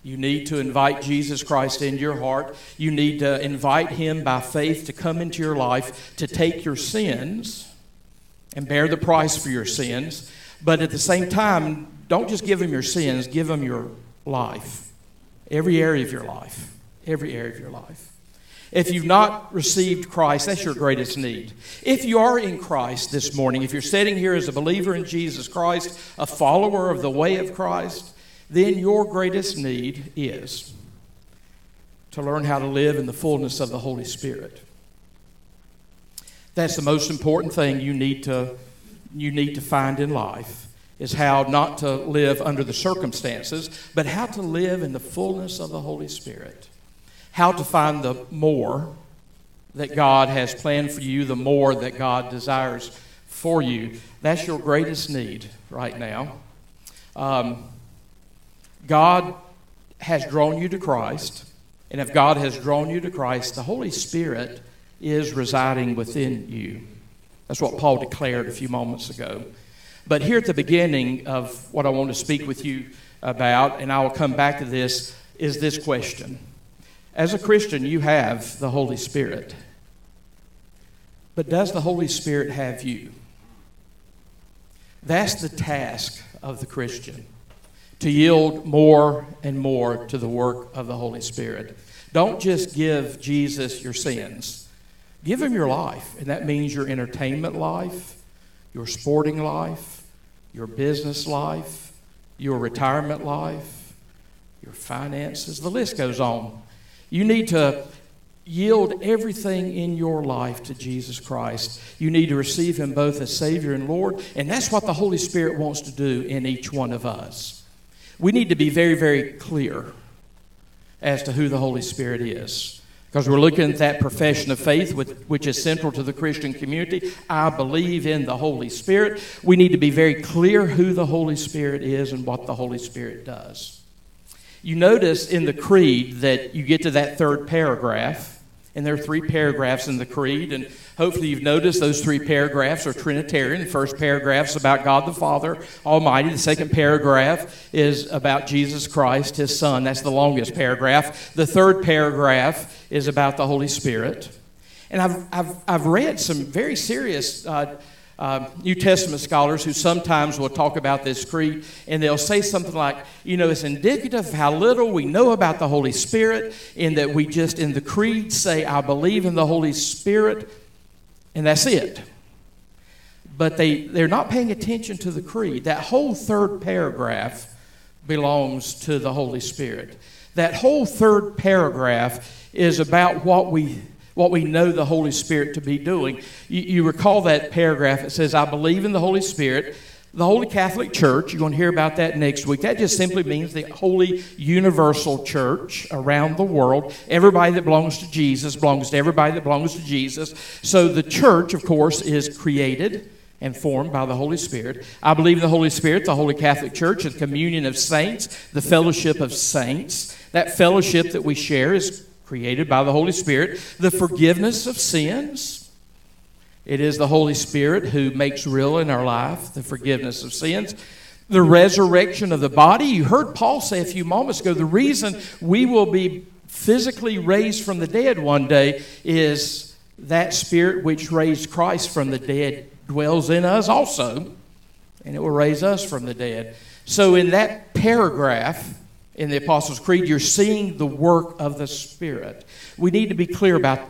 You 0.03 0.17
need 0.17 0.47
to 0.47 0.59
invite 0.59 1.03
Jesus 1.03 1.43
Christ 1.43 1.83
into 1.83 2.01
your 2.01 2.17
heart. 2.17 2.57
You 2.79 2.91
need 2.91 3.19
to 3.19 3.39
invite 3.39 3.91
Him 3.91 4.25
by 4.25 4.41
faith 4.41 4.87
to 4.87 4.95
come 4.95 5.19
into 5.19 5.43
your 5.43 5.57
life, 5.57 6.17
to 6.17 6.27
take 6.27 6.65
your 6.65 6.77
sins 6.77 7.71
and 8.57 8.67
bear 8.67 8.89
the 8.89 8.97
price 8.97 9.37
for 9.37 9.51
your 9.51 9.67
sins. 9.67 10.33
But 10.65 10.81
at 10.81 10.91
the 10.91 10.99
same 10.99 11.29
time, 11.29 11.99
don't 12.09 12.31
just 12.31 12.47
give 12.47 12.63
Him 12.63 12.73
your 12.73 12.83
sins, 12.83 13.27
give 13.27 13.51
Him 13.51 13.63
your 13.63 13.91
life. 14.25 14.89
Every 15.53 15.81
area 15.83 16.05
of 16.05 16.11
your 16.11 16.25
life. 16.25 16.75
Every 17.07 17.35
area 17.35 17.53
of 17.53 17.61
your 17.61 17.71
life. 17.71 18.09
If 18.73 18.91
you've 18.91 19.05
not 19.05 19.53
received 19.53 20.09
Christ, 20.09 20.47
that's 20.47 20.65
your 20.65 20.73
greatest 20.73 21.19
need. 21.19 21.53
If 21.83 22.07
you 22.07 22.19
are 22.19 22.39
in 22.39 22.59
Christ 22.59 23.13
this 23.13 23.37
morning, 23.37 23.63
if 23.63 23.73
you're 23.73 23.83
sitting 23.83 24.17
here 24.17 24.33
as 24.33 24.49
a 24.49 24.53
believer 24.53 24.95
in 24.95 25.05
Jesus 25.05 25.47
Christ, 25.47 26.01
a 26.17 26.27
follower 26.27 26.91
of 26.91 27.03
the 27.03 27.11
way 27.11 27.37
of 27.37 27.55
Christ, 27.55 28.17
then 28.49 28.79
your 28.79 29.05
greatest 29.05 29.59
need 29.59 30.11
is 30.17 30.73
to 32.13 32.23
learn 32.23 32.45
how 32.45 32.59
to 32.59 32.67
live 32.67 32.97
in 32.97 33.05
the 33.05 33.13
fullness 33.13 33.61
of 33.61 33.69
the 33.69 33.79
Holy 33.79 34.05
Spirit. 34.05 34.63
That's 36.55 36.77
the 36.77 36.83
most 36.83 37.11
important 37.11 37.53
thing 37.53 37.81
you 37.81 37.93
need 37.93 38.23
to, 38.25 38.57
you 39.15 39.31
need 39.31 39.55
to 39.57 39.61
find 39.61 40.01
in 40.01 40.11
life 40.11 40.67
is 41.03 41.13
how 41.13 41.43
not 41.43 41.79
to 41.79 41.97
live 41.97 42.41
under 42.41 42.63
the 42.63 42.73
circumstances, 42.73 43.69
but 43.95 44.07
how 44.07 44.25
to 44.25 44.41
live 44.41 44.83
in 44.83 44.93
the 44.93 45.01
fullness 45.01 45.59
of 45.59 45.71
the 45.71 45.81
Holy 45.81 46.09
Spirit 46.09 46.69
how 47.33 47.51
to 47.51 47.65
find 47.65 48.03
the 48.03 48.15
more 48.31 48.95
that 49.75 49.97
God 49.97 50.29
has 50.29 50.55
planned 50.55 50.93
for 50.93 51.01
you, 51.01 51.25
the 51.25 51.37
more 51.37 51.75
that 51.75 51.97
God 51.99 52.31
desires 52.31 52.89
for 53.27 53.63
you. 53.63 53.99
That's 54.21 54.47
your 54.47 54.59
greatest 54.59 55.11
need 55.11 55.47
right 55.71 55.99
now. 55.99 56.37
Um, 57.17 57.65
God 58.87 59.35
has 59.99 60.27
drawn 60.27 60.59
you 60.59 60.69
to 60.69 60.79
Christ, 60.79 61.47
and 61.91 62.01
if 62.01 62.13
God 62.13 62.37
has 62.37 62.59
drawn 62.59 62.91
you 62.91 63.01
to 63.01 63.11
Christ, 63.11 63.55
the 63.55 63.63
Holy 63.63 63.91
Spirit 63.91 64.61
is 65.01 65.33
residing 65.33 65.97
within 65.97 66.51
you. 66.51 66.83
That's 67.49 67.63
what 67.63 67.79
Paul 67.79 67.97
declared 67.97 68.47
a 68.47 68.53
few 68.53 68.69
moments 68.69 69.09
ago. 69.09 69.45
But 70.07 70.23
here 70.23 70.39
at 70.39 70.47
the 70.47 70.55
beginning 70.55 71.27
of 71.27 71.73
what 71.73 71.87
I 71.87 71.91
want 71.91 72.11
to 72.11 72.15
speak 72.15 72.47
with 72.47 72.65
you 72.65 72.91
about, 73.23 73.81
and 73.81 73.93
I 73.93 74.03
will 74.03 74.11
come 74.11 74.33
back 74.33 74.59
to 74.59 74.65
this, 74.65 75.17
is 75.39 75.61
this 75.61 75.83
question 75.83 76.39
as 77.15 77.35
a 77.35 77.39
Christian, 77.39 77.85
you 77.85 78.01
have 78.01 78.59
the 78.59 78.71
Holy 78.71 78.97
Spirit. 78.97 79.55
But 81.35 81.49
does 81.49 81.73
the 81.73 81.81
Holy 81.83 82.09
Spirit 82.09 82.51
have 82.51 82.83
you? 82.83 83.13
That's 85.03 85.41
the 85.43 85.49
task 85.49 86.23
of 86.43 86.61
the 86.61 86.67
Christian 86.67 87.27
to 87.99 88.11
yield 88.11 88.67
more 88.67 89.27
and 89.43 89.59
more 89.59 90.07
to 90.07 90.19
the 90.19 90.29
work 90.29 90.69
of 90.75 90.87
the 90.87 90.97
Holy 90.97 91.21
Spirit. 91.21 91.77
Don't 92.13 92.41
just 92.41 92.75
give 92.75 93.21
Jesus 93.21 93.83
your 93.83 93.93
sins, 93.93 94.69
give 95.23 95.41
him 95.41 95.53
your 95.53 95.69
life. 95.69 96.19
And 96.19 96.27
that 96.27 96.47
means 96.47 96.75
your 96.75 96.89
entertainment 96.89 97.57
life, 97.57 98.17
your 98.75 98.87
sporting 98.87 99.43
life, 99.43 100.03
your 100.55 100.67
business 100.67 101.27
life, 101.27 101.93
your 102.39 102.59
retirement 102.59 103.25
life, 103.25 103.95
your 104.63 104.73
finances. 104.73 105.61
The 105.61 105.71
list 105.71 105.97
goes 105.97 106.21
on. 106.21 106.63
You 107.11 107.25
need 107.25 107.49
to 107.49 107.85
yield 108.45 109.03
everything 109.03 109.77
in 109.77 109.97
your 109.97 110.25
life 110.25 110.63
to 110.65 110.75
Jesus 110.75 111.21
Christ. 111.21 111.81
You 111.99 112.11
need 112.11 112.29
to 112.31 112.37
receive 112.37 112.79
Him 112.79 112.93
both 112.93 113.21
as 113.21 113.37
Savior 113.37 113.73
and 113.73 113.89
Lord, 113.89 114.23
and 114.35 114.51
that's 114.51 114.73
what 114.73 114.85
the 114.85 114.95
Holy 114.95 115.19
Spirit 115.19 115.59
wants 115.59 115.83
to 115.83 115.93
do 115.93 116.23
in 116.23 116.47
each 116.47 116.73
one 116.73 116.93
of 116.93 117.07
us. 117.07 117.63
We 118.19 118.33
need 118.33 118.49
to 118.49 118.57
be 118.57 118.71
very, 118.71 118.95
very 118.95 119.33
clear 119.35 119.93
as 121.01 121.23
to 121.25 121.33
who 121.33 121.49
the 121.49 121.59
Holy 121.59 121.83
Spirit 121.83 122.21
is. 122.21 122.82
Because 123.13 123.29
we're 123.29 123.39
looking 123.39 123.71
at 123.71 123.77
that 123.77 124.01
profession 124.01 124.51
of 124.51 124.59
faith, 124.59 124.95
which 124.95 125.47
is 125.47 125.63
central 125.63 125.93
to 125.93 126.03
the 126.03 126.15
Christian 126.15 126.55
community. 126.55 127.13
I 127.29 127.51
believe 127.51 128.07
in 128.07 128.25
the 128.25 128.39
Holy 128.39 128.71
Spirit. 128.71 129.23
We 129.43 129.57
need 129.57 129.73
to 129.73 129.77
be 129.77 129.91
very 129.91 130.23
clear 130.23 130.65
who 130.65 130.95
the 130.95 131.05
Holy 131.05 131.37
Spirit 131.37 131.83
is 131.83 132.13
and 132.13 132.25
what 132.25 132.47
the 132.47 132.55
Holy 132.55 132.79
Spirit 132.79 133.27
does. 133.27 133.83
You 134.63 134.77
notice 134.77 135.29
in 135.29 135.45
the 135.45 135.53
creed 135.53 136.23
that 136.23 136.55
you 136.55 136.63
get 136.63 136.85
to 136.85 136.91
that 136.93 137.19
third 137.19 137.47
paragraph, 137.47 138.42
and 138.75 138.87
there 138.87 138.95
are 138.95 138.99
three 138.99 139.21
paragraphs 139.21 139.87
in 139.87 139.99
the 139.99 140.07
creed, 140.07 140.53
and 140.53 140.67
hopefully 140.97 141.29
you've 141.29 141.43
noticed 141.43 141.81
those 141.81 142.01
three 142.01 142.19
paragraphs 142.19 142.87
are 142.87 142.95
Trinitarian. 142.95 143.63
The 143.63 143.71
first 143.71 143.99
paragraph 143.99 144.49
is 144.49 144.57
about 144.57 144.83
God 144.83 145.07
the 145.07 145.13
Father 145.13 145.63
Almighty. 145.85 146.31
The 146.31 146.39
second 146.39 146.71
paragraph 146.71 147.69
is 147.75 148.11
about 148.11 148.47
Jesus 148.47 148.87
Christ, 148.87 149.37
His 149.37 149.59
Son. 149.59 149.85
That's 149.85 150.01
the 150.01 150.11
longest 150.11 150.55
paragraph. 150.55 151.35
The 151.35 151.47
third 151.47 151.83
paragraph 151.83 152.87
is 152.91 153.09
about 153.09 153.37
the 153.37 153.47
Holy 153.47 153.69
Spirit. 153.69 154.31
And 154.91 155.03
I've, 155.03 155.27
I've, 155.33 155.57
I've 155.69 155.87
read 155.87 156.19
some 156.19 156.45
very 156.45 156.77
serious 156.77 157.47
uh, 157.47 157.79
uh, 158.19 158.49
New 158.63 158.75
Testament 158.75 159.21
scholars 159.21 159.65
who 159.65 159.73
sometimes 159.73 160.39
will 160.39 160.49
talk 160.49 160.77
about 160.77 161.03
this 161.03 161.25
creed, 161.25 161.65
and 161.89 162.03
they'll 162.03 162.19
say 162.19 162.41
something 162.41 162.75
like, 162.75 162.97
you 163.25 163.37
know, 163.37 163.51
it's 163.51 163.65
indicative 163.65 164.27
of 164.27 164.33
how 164.33 164.55
little 164.55 164.93
we 164.93 165.05
know 165.05 165.33
about 165.33 165.59
the 165.59 165.69
Holy 165.69 165.93
Spirit, 165.93 166.55
in 166.77 166.95
that 166.95 167.11
we 167.11 167.27
just 167.27 167.59
in 167.59 167.73
the 167.73 167.81
creed 167.81 168.33
say, 168.33 168.65
I 168.65 168.81
believe 168.81 169.25
in 169.25 169.35
the 169.35 169.47
Holy 169.47 169.73
Spirit, 169.73 170.49
and 171.35 171.47
that's 171.47 171.67
it. 171.67 172.01
But 173.37 173.57
they, 173.57 173.87
they're 173.87 174.09
not 174.09 174.31
paying 174.31 174.51
attention 174.51 174.99
to 174.99 175.11
the 175.11 175.23
creed. 175.23 175.65
That 175.65 175.85
whole 175.85 176.15
third 176.15 176.61
paragraph 176.61 177.53
belongs 178.07 178.75
to 178.81 178.99
the 178.99 179.13
Holy 179.13 179.41
Spirit. 179.41 179.99
That 180.35 180.55
whole 180.55 180.87
third 180.87 181.37
paragraph 181.37 182.49
is 182.53 182.79
about 182.79 183.25
what 183.25 183.51
we 183.51 183.81
what 184.15 184.31
we 184.31 184.45
know 184.45 184.73
the 184.73 184.85
Holy 184.85 185.11
Spirit 185.11 185.55
to 185.55 185.61
be 185.61 185.79
doing. 185.79 186.21
You, 186.49 186.63
you, 186.63 186.85
recall 186.85 187.23
that 187.23 187.51
paragraph. 187.51 188.01
It 188.01 188.11
says, 188.11 188.35
I 188.35 188.45
believe 188.45 188.85
in 188.85 188.93
the 188.93 189.01
Holy 189.01 189.23
Spirit, 189.23 189.77
the 190.15 190.25
Holy 190.25 190.47
Catholic 190.47 190.93
Church. 190.93 191.33
You're 191.33 191.41
going 191.41 191.53
to 191.53 191.57
hear 191.57 191.71
about 191.71 191.97
that 191.97 192.19
next 192.19 192.47
week. 192.47 192.61
That 192.63 192.79
just 192.79 192.97
simply 192.97 193.23
means 193.23 193.53
the 193.53 193.63
Holy 193.63 194.23
Universal 194.37 195.25
Church 195.25 195.87
around 195.91 196.37
the 196.37 196.43
world. 196.43 196.95
Everybody 197.09 197.53
that 197.55 197.65
belongs 197.65 197.99
to 197.99 198.11
Jesus 198.11 198.57
belongs 198.57 198.91
to 198.91 198.97
everybody 198.97 199.35
that 199.35 199.45
belongs 199.45 199.75
to 199.75 199.85
Jesus. 199.85 200.35
So 200.63 200.89
the 200.89 201.03
church, 201.03 201.55
of 201.55 201.65
course, 201.65 202.03
is 202.03 202.37
created 202.37 203.09
and 203.41 203.57
formed 203.57 203.93
by 203.93 204.07
the 204.07 204.15
Holy 204.15 204.37
Spirit. 204.37 204.87
I 205.03 205.15
believe 205.15 205.39
in 205.39 205.43
the 205.43 205.49
Holy 205.49 205.71
Spirit, 205.71 206.05
the 206.05 206.15
Holy 206.15 206.35
Catholic 206.35 206.75
Church, 206.75 207.03
the 207.03 207.11
communion 207.11 207.67
of 207.67 207.77
saints, 207.77 208.29
the 208.51 208.63
fellowship 208.63 209.21
of 209.21 209.33
saints. 209.33 210.17
That 210.31 210.57
fellowship 210.57 211.13
that 211.13 211.25
we 211.25 211.35
share 211.35 211.75
is 211.75 212.07
created 212.33 212.67
by 212.67 212.83
the 212.83 212.93
Holy 212.93 213.13
Spirit, 213.13 213.61
the 213.79 213.91
forgiveness 213.91 214.67
of 214.67 214.79
sins. 214.79 215.71
It 216.65 216.81
is 216.81 216.97
the 216.97 217.07
Holy 217.07 217.35
Spirit 217.35 217.85
who 217.91 218.11
makes 218.11 218.47
real 218.47 218.79
in 218.79 218.89
our 218.89 219.05
life 219.05 219.53
the 219.53 219.63
forgiveness 219.63 220.25
of 220.25 220.33
sins. 220.33 220.75
The 221.29 221.43
resurrection 221.43 222.33
of 222.33 222.41
the 222.41 222.49
body. 222.49 222.87
You 222.87 223.05
heard 223.05 223.35
Paul 223.35 223.61
say 223.61 223.81
a 223.81 223.85
few 223.85 224.07
moments 224.07 224.41
ago 224.41 224.55
the 224.55 224.65
reason 224.65 225.21
we 225.43 225.67
will 225.67 225.85
be 225.85 226.27
physically 226.47 227.19
raised 227.19 227.65
from 227.65 227.81
the 227.81 227.87
dead 227.87 228.19
one 228.19 228.49
day 228.49 228.83
is 229.05 229.77
that 229.99 230.33
spirit 230.33 230.85
which 230.85 231.13
raised 231.13 231.51
Christ 231.51 231.93
from 231.93 232.09
the 232.09 232.19
dead 232.19 232.71
dwells 232.89 233.29
in 233.29 233.45
us 233.45 233.69
also, 233.69 234.33
and 235.05 235.15
it 235.15 235.19
will 235.19 235.31
raise 235.31 235.63
us 235.63 235.85
from 235.85 236.07
the 236.07 236.15
dead. 236.15 236.57
So, 236.87 237.15
in 237.15 237.29
that 237.33 237.75
paragraph, 237.75 238.79
in 239.15 239.31
the 239.31 239.37
Apostles' 239.37 239.79
Creed, 239.79 240.09
you're 240.09 240.19
seeing 240.19 240.79
the 240.79 240.87
work 240.87 241.37
of 241.39 241.59
the 241.59 241.67
Spirit. 241.67 242.45
We 242.79 242.91
need 242.91 243.11
to 243.11 243.15
be 243.15 243.27
clear 243.27 243.57
about 243.57 243.81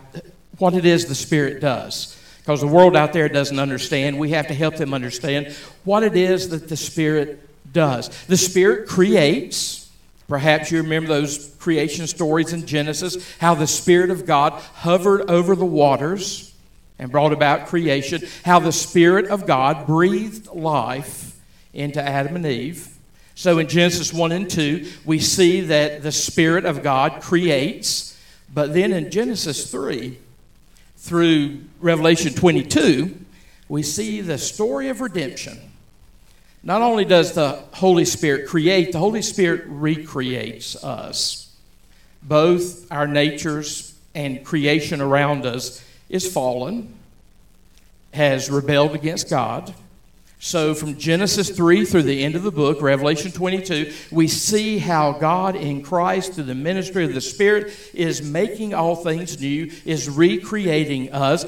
what 0.58 0.74
it 0.74 0.84
is 0.84 1.06
the 1.06 1.14
Spirit 1.14 1.60
does. 1.60 2.18
Because 2.38 2.60
the 2.60 2.66
world 2.66 2.96
out 2.96 3.12
there 3.12 3.28
doesn't 3.28 3.58
understand. 3.58 4.18
We 4.18 4.30
have 4.30 4.48
to 4.48 4.54
help 4.54 4.76
them 4.76 4.92
understand 4.92 5.54
what 5.84 6.02
it 6.02 6.16
is 6.16 6.48
that 6.48 6.68
the 6.68 6.76
Spirit 6.76 7.48
does. 7.72 8.08
The 8.26 8.36
Spirit 8.36 8.88
creates. 8.88 9.90
Perhaps 10.28 10.72
you 10.72 10.82
remember 10.82 11.08
those 11.08 11.54
creation 11.60 12.06
stories 12.06 12.52
in 12.52 12.66
Genesis, 12.66 13.36
how 13.38 13.54
the 13.54 13.66
Spirit 13.66 14.10
of 14.10 14.26
God 14.26 14.54
hovered 14.54 15.30
over 15.30 15.54
the 15.54 15.64
waters 15.64 16.52
and 16.98 17.12
brought 17.12 17.32
about 17.32 17.66
creation, 17.66 18.22
how 18.44 18.58
the 18.58 18.72
Spirit 18.72 19.26
of 19.26 19.46
God 19.46 19.86
breathed 19.86 20.48
life 20.48 21.38
into 21.72 22.02
Adam 22.02 22.36
and 22.36 22.46
Eve. 22.46 22.91
So 23.34 23.58
in 23.58 23.68
Genesis 23.68 24.12
1 24.12 24.32
and 24.32 24.50
2, 24.50 24.86
we 25.04 25.18
see 25.18 25.62
that 25.62 26.02
the 26.02 26.12
Spirit 26.12 26.64
of 26.64 26.82
God 26.82 27.22
creates. 27.22 28.18
But 28.52 28.74
then 28.74 28.92
in 28.92 29.10
Genesis 29.10 29.70
3 29.70 30.18
through 30.96 31.62
Revelation 31.80 32.34
22, 32.34 33.16
we 33.68 33.82
see 33.82 34.20
the 34.20 34.38
story 34.38 34.88
of 34.88 35.00
redemption. 35.00 35.58
Not 36.62 36.82
only 36.82 37.04
does 37.04 37.32
the 37.32 37.62
Holy 37.72 38.04
Spirit 38.04 38.46
create, 38.46 38.92
the 38.92 38.98
Holy 38.98 39.22
Spirit 39.22 39.64
recreates 39.66 40.82
us. 40.84 41.52
Both 42.22 42.90
our 42.92 43.08
natures 43.08 43.94
and 44.14 44.44
creation 44.44 45.00
around 45.00 45.44
us 45.44 45.84
is 46.08 46.30
fallen, 46.30 46.94
has 48.12 48.50
rebelled 48.50 48.94
against 48.94 49.28
God. 49.28 49.74
So, 50.44 50.74
from 50.74 50.98
Genesis 50.98 51.50
3 51.50 51.84
through 51.84 52.02
the 52.02 52.24
end 52.24 52.34
of 52.34 52.42
the 52.42 52.50
book, 52.50 52.82
Revelation 52.82 53.30
22, 53.30 53.92
we 54.10 54.26
see 54.26 54.78
how 54.78 55.12
God 55.12 55.54
in 55.54 55.84
Christ, 55.84 56.32
through 56.32 56.44
the 56.44 56.54
ministry 56.56 57.04
of 57.04 57.14
the 57.14 57.20
Spirit, 57.20 57.72
is 57.94 58.22
making 58.22 58.74
all 58.74 58.96
things 58.96 59.40
new, 59.40 59.70
is 59.84 60.10
recreating 60.10 61.12
us. 61.12 61.44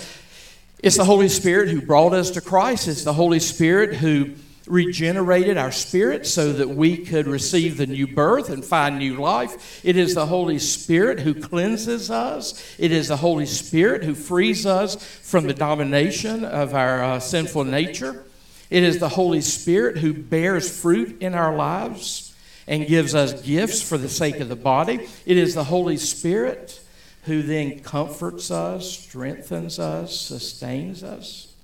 It's 0.78 0.96
the 0.96 1.04
Holy 1.04 1.28
Spirit 1.28 1.70
who 1.70 1.82
brought 1.82 2.12
us 2.12 2.30
to 2.30 2.40
Christ. 2.40 2.86
It's 2.86 3.02
the 3.02 3.12
Holy 3.12 3.40
Spirit 3.40 3.96
who 3.96 4.34
regenerated 4.68 5.58
our 5.58 5.72
spirit 5.72 6.24
so 6.24 6.52
that 6.52 6.68
we 6.68 6.96
could 6.98 7.26
receive 7.26 7.78
the 7.78 7.88
new 7.88 8.06
birth 8.06 8.48
and 8.48 8.64
find 8.64 9.00
new 9.00 9.16
life. 9.16 9.84
It 9.84 9.96
is 9.96 10.14
the 10.14 10.26
Holy 10.26 10.60
Spirit 10.60 11.18
who 11.18 11.34
cleanses 11.34 12.12
us. 12.12 12.76
It 12.78 12.92
is 12.92 13.08
the 13.08 13.16
Holy 13.16 13.46
Spirit 13.46 14.04
who 14.04 14.14
frees 14.14 14.66
us 14.66 14.94
from 15.04 15.48
the 15.48 15.52
domination 15.52 16.44
of 16.44 16.74
our 16.74 17.02
uh, 17.02 17.18
sinful 17.18 17.64
nature. 17.64 18.23
It 18.70 18.82
is 18.82 18.98
the 18.98 19.10
Holy 19.10 19.40
Spirit 19.40 19.98
who 19.98 20.12
bears 20.12 20.80
fruit 20.80 21.20
in 21.20 21.34
our 21.34 21.54
lives 21.54 22.34
and 22.66 22.86
gives 22.86 23.14
us 23.14 23.42
gifts 23.42 23.82
for 23.82 23.98
the 23.98 24.08
sake 24.08 24.40
of 24.40 24.48
the 24.48 24.56
body. 24.56 25.06
It 25.26 25.36
is 25.36 25.54
the 25.54 25.64
Holy 25.64 25.96
Spirit 25.96 26.80
who 27.24 27.42
then 27.42 27.80
comforts 27.80 28.50
us, 28.50 28.90
strengthens 28.90 29.78
us, 29.78 30.18
sustains 30.18 31.02
us 31.02 31.54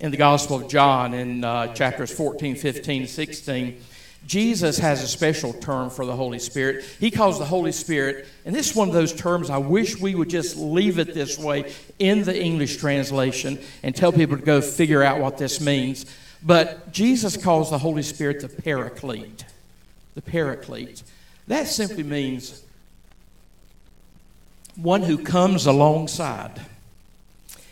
in 0.00 0.10
the 0.10 0.16
Gospel 0.16 0.56
of 0.56 0.68
John 0.68 1.12
in 1.12 1.42
uh, 1.42 1.74
chapters 1.74 2.12
14, 2.12 2.54
15, 2.54 3.06
16, 3.06 3.80
Jesus 4.26 4.78
has 4.78 5.02
a 5.02 5.08
special 5.08 5.54
term 5.54 5.88
for 5.88 6.04
the 6.04 6.14
Holy 6.14 6.38
Spirit. 6.38 6.84
He 7.00 7.10
calls 7.10 7.38
the 7.38 7.46
Holy 7.46 7.72
Spirit, 7.72 8.26
and 8.44 8.54
this 8.54 8.70
is 8.70 8.76
one 8.76 8.88
of 8.88 8.94
those 8.94 9.14
terms 9.14 9.48
I 9.48 9.58
wish 9.58 9.98
we 9.98 10.14
would 10.14 10.28
just 10.28 10.56
leave 10.56 10.98
it 10.98 11.14
this 11.14 11.38
way 11.38 11.72
in 11.98 12.24
the 12.24 12.38
English 12.38 12.76
translation 12.76 13.58
and 13.82 13.96
tell 13.96 14.12
people 14.12 14.36
to 14.36 14.44
go 14.44 14.60
figure 14.60 15.02
out 15.02 15.20
what 15.20 15.38
this 15.38 15.60
means. 15.60 16.04
But 16.42 16.92
Jesus 16.92 17.36
calls 17.36 17.70
the 17.70 17.78
Holy 17.78 18.02
Spirit 18.02 18.40
the 18.40 18.48
Paraclete. 18.48 19.44
The 20.14 20.22
Paraclete. 20.22 21.02
That 21.46 21.66
simply 21.66 22.02
means 22.02 22.62
one 24.76 25.02
who 25.02 25.18
comes 25.18 25.66
alongside 25.66 26.60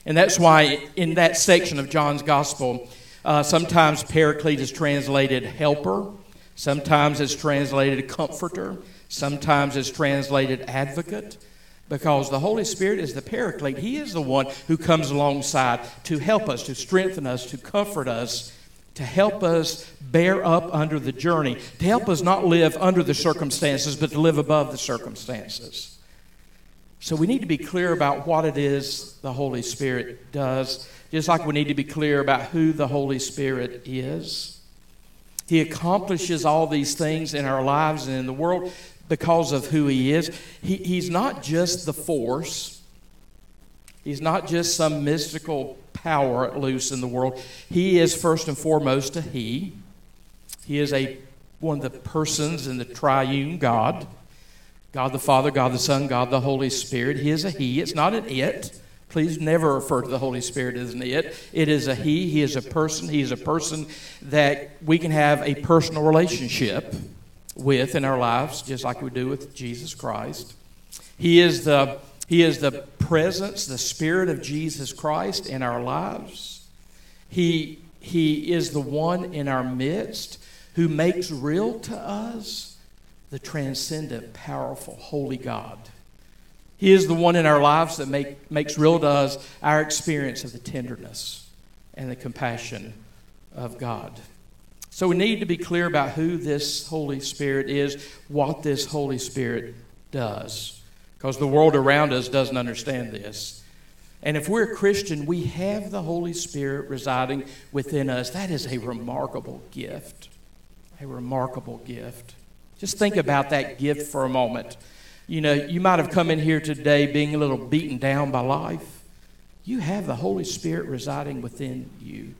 and 0.06 0.16
that's 0.16 0.38
why 0.38 0.86
in 0.94 1.14
that 1.14 1.36
section 1.36 1.80
of 1.80 1.90
John's 1.90 2.22
Gospel, 2.22 2.88
uh, 3.24 3.42
sometimes 3.42 4.04
paraclete 4.04 4.60
is 4.60 4.70
translated 4.70 5.42
helper, 5.42 6.06
sometimes 6.56 7.20
it's 7.20 7.36
translated 7.36 8.08
comforter, 8.08 8.78
sometimes 9.08 9.76
it's 9.76 9.90
translated 9.90 10.62
advocate, 10.62 11.36
because 11.88 12.30
the 12.30 12.40
Holy 12.40 12.64
Spirit 12.64 12.98
is 12.98 13.14
the 13.14 13.22
paraclete. 13.22 13.78
He 13.78 13.96
is 13.96 14.12
the 14.12 14.20
one 14.20 14.46
who 14.66 14.76
comes 14.76 15.10
alongside 15.12 15.80
to 16.04 16.18
help 16.18 16.48
us, 16.48 16.64
to 16.64 16.74
strengthen 16.74 17.28
us, 17.28 17.46
to 17.52 17.58
comfort 17.58 18.08
us, 18.08 18.52
to 18.94 19.04
help 19.04 19.44
us 19.44 19.88
bear 20.00 20.44
up 20.44 20.74
under 20.74 20.98
the 20.98 21.12
journey, 21.12 21.58
to 21.78 21.84
help 21.84 22.08
us 22.08 22.22
not 22.22 22.44
live 22.44 22.76
under 22.80 23.04
the 23.04 23.14
circumstances, 23.14 23.94
but 23.94 24.10
to 24.10 24.18
live 24.18 24.38
above 24.38 24.72
the 24.72 24.78
circumstances. 24.78 25.96
So 26.98 27.14
we 27.14 27.28
need 27.28 27.42
to 27.42 27.46
be 27.46 27.58
clear 27.58 27.92
about 27.92 28.26
what 28.26 28.44
it 28.44 28.56
is 28.56 29.12
the 29.18 29.32
Holy 29.32 29.62
Spirit 29.62 30.32
does, 30.32 30.88
just 31.12 31.28
like 31.28 31.46
we 31.46 31.52
need 31.52 31.68
to 31.68 31.74
be 31.74 31.84
clear 31.84 32.20
about 32.20 32.42
who 32.46 32.72
the 32.72 32.88
Holy 32.88 33.20
Spirit 33.20 33.82
is. 33.84 34.55
He 35.48 35.60
accomplishes 35.60 36.44
all 36.44 36.66
these 36.66 36.94
things 36.94 37.34
in 37.34 37.44
our 37.44 37.62
lives 37.62 38.06
and 38.06 38.16
in 38.16 38.26
the 38.26 38.32
world 38.32 38.72
because 39.08 39.52
of 39.52 39.66
who 39.66 39.86
He 39.86 40.12
is. 40.12 40.30
He, 40.62 40.76
he's 40.76 41.08
not 41.08 41.42
just 41.42 41.86
the 41.86 41.92
force, 41.92 42.80
He's 44.02 44.20
not 44.20 44.46
just 44.46 44.76
some 44.76 45.02
mystical 45.02 45.76
power 45.92 46.56
loose 46.56 46.92
in 46.92 47.00
the 47.00 47.08
world. 47.08 47.42
He 47.68 47.98
is 47.98 48.14
first 48.14 48.46
and 48.46 48.56
foremost 48.56 49.16
a 49.16 49.20
He. 49.20 49.72
He 50.64 50.78
is 50.78 50.92
a 50.92 51.18
one 51.58 51.78
of 51.78 51.82
the 51.82 51.98
persons 51.98 52.68
in 52.68 52.78
the 52.78 52.84
triune 52.84 53.58
God. 53.58 54.06
God 54.92 55.12
the 55.12 55.18
Father, 55.18 55.50
God 55.50 55.72
the 55.72 55.78
Son, 55.78 56.06
God 56.06 56.30
the 56.30 56.40
Holy 56.40 56.70
Spirit. 56.70 57.18
He 57.18 57.30
is 57.30 57.44
a 57.44 57.50
He, 57.50 57.80
it's 57.80 57.94
not 57.94 58.14
an 58.14 58.28
it. 58.28 58.80
Please 59.08 59.40
never 59.40 59.74
refer 59.74 60.02
to 60.02 60.08
the 60.08 60.18
Holy 60.18 60.40
Spirit 60.40 60.76
as 60.76 60.92
an 60.92 61.02
it. 61.02 61.34
It 61.52 61.68
is 61.68 61.86
a 61.86 61.94
He. 61.94 62.28
He 62.28 62.42
is 62.42 62.56
a 62.56 62.62
person. 62.62 63.08
He 63.08 63.20
is 63.20 63.32
a 63.32 63.36
person 63.36 63.86
that 64.22 64.70
we 64.84 64.98
can 64.98 65.10
have 65.10 65.42
a 65.42 65.54
personal 65.54 66.02
relationship 66.02 66.94
with 67.54 67.94
in 67.94 68.04
our 68.04 68.18
lives, 68.18 68.62
just 68.62 68.84
like 68.84 69.00
we 69.00 69.10
do 69.10 69.28
with 69.28 69.54
Jesus 69.54 69.94
Christ. 69.94 70.54
He 71.18 71.40
is 71.40 71.64
the, 71.64 71.98
he 72.26 72.42
is 72.42 72.60
the 72.60 72.84
presence, 72.98 73.66
the 73.66 73.78
Spirit 73.78 74.28
of 74.28 74.42
Jesus 74.42 74.92
Christ 74.92 75.46
in 75.46 75.62
our 75.62 75.82
lives. 75.82 76.66
He, 77.28 77.78
he 78.00 78.52
is 78.52 78.72
the 78.72 78.80
one 78.80 79.32
in 79.32 79.48
our 79.48 79.64
midst 79.64 80.42
who 80.74 80.88
makes 80.88 81.30
real 81.30 81.80
to 81.80 81.96
us 81.96 82.76
the 83.30 83.38
transcendent, 83.38 84.34
powerful, 84.34 84.96
holy 84.96 85.36
God. 85.36 85.78
He 86.76 86.92
is 86.92 87.06
the 87.06 87.14
one 87.14 87.36
in 87.36 87.46
our 87.46 87.60
lives 87.60 87.96
that 87.96 88.08
make, 88.08 88.50
makes 88.50 88.76
real 88.76 88.98
to 88.98 89.06
us 89.06 89.38
our 89.62 89.80
experience 89.80 90.44
of 90.44 90.52
the 90.52 90.58
tenderness 90.58 91.48
and 91.94 92.10
the 92.10 92.16
compassion 92.16 92.92
of 93.54 93.78
God. 93.78 94.20
So 94.90 95.08
we 95.08 95.16
need 95.16 95.40
to 95.40 95.46
be 95.46 95.56
clear 95.56 95.86
about 95.86 96.10
who 96.12 96.36
this 96.36 96.86
Holy 96.86 97.20
Spirit 97.20 97.68
is, 97.68 98.02
what 98.28 98.62
this 98.62 98.86
Holy 98.86 99.18
Spirit 99.18 99.74
does, 100.10 100.80
because 101.16 101.38
the 101.38 101.46
world 101.46 101.74
around 101.76 102.12
us 102.12 102.28
doesn't 102.28 102.56
understand 102.56 103.12
this. 103.12 103.62
And 104.22 104.36
if 104.36 104.48
we're 104.48 104.72
a 104.72 104.74
Christian, 104.74 105.26
we 105.26 105.44
have 105.44 105.90
the 105.90 106.02
Holy 106.02 106.32
Spirit 106.32 106.88
residing 106.88 107.44
within 107.72 108.10
us. 108.10 108.30
That 108.30 108.50
is 108.50 108.66
a 108.66 108.78
remarkable 108.78 109.62
gift. 109.70 110.30
A 111.00 111.06
remarkable 111.06 111.78
gift. 111.78 112.34
Just 112.78 112.98
think 112.98 113.16
about 113.16 113.50
that 113.50 113.78
gift 113.78 114.10
for 114.10 114.24
a 114.24 114.28
moment. 114.28 114.76
You 115.28 115.40
know, 115.40 115.52
you 115.52 115.80
might 115.80 115.98
have 115.98 116.10
come 116.10 116.30
in 116.30 116.38
here 116.38 116.60
today 116.60 117.06
being 117.06 117.34
a 117.34 117.38
little 117.38 117.56
beaten 117.56 117.98
down 117.98 118.30
by 118.30 118.40
life. 118.40 119.02
You 119.64 119.80
have 119.80 120.06
the 120.06 120.14
Holy 120.14 120.44
Spirit 120.44 120.86
residing 120.86 121.42
within 121.42 121.90
you. 122.00 122.34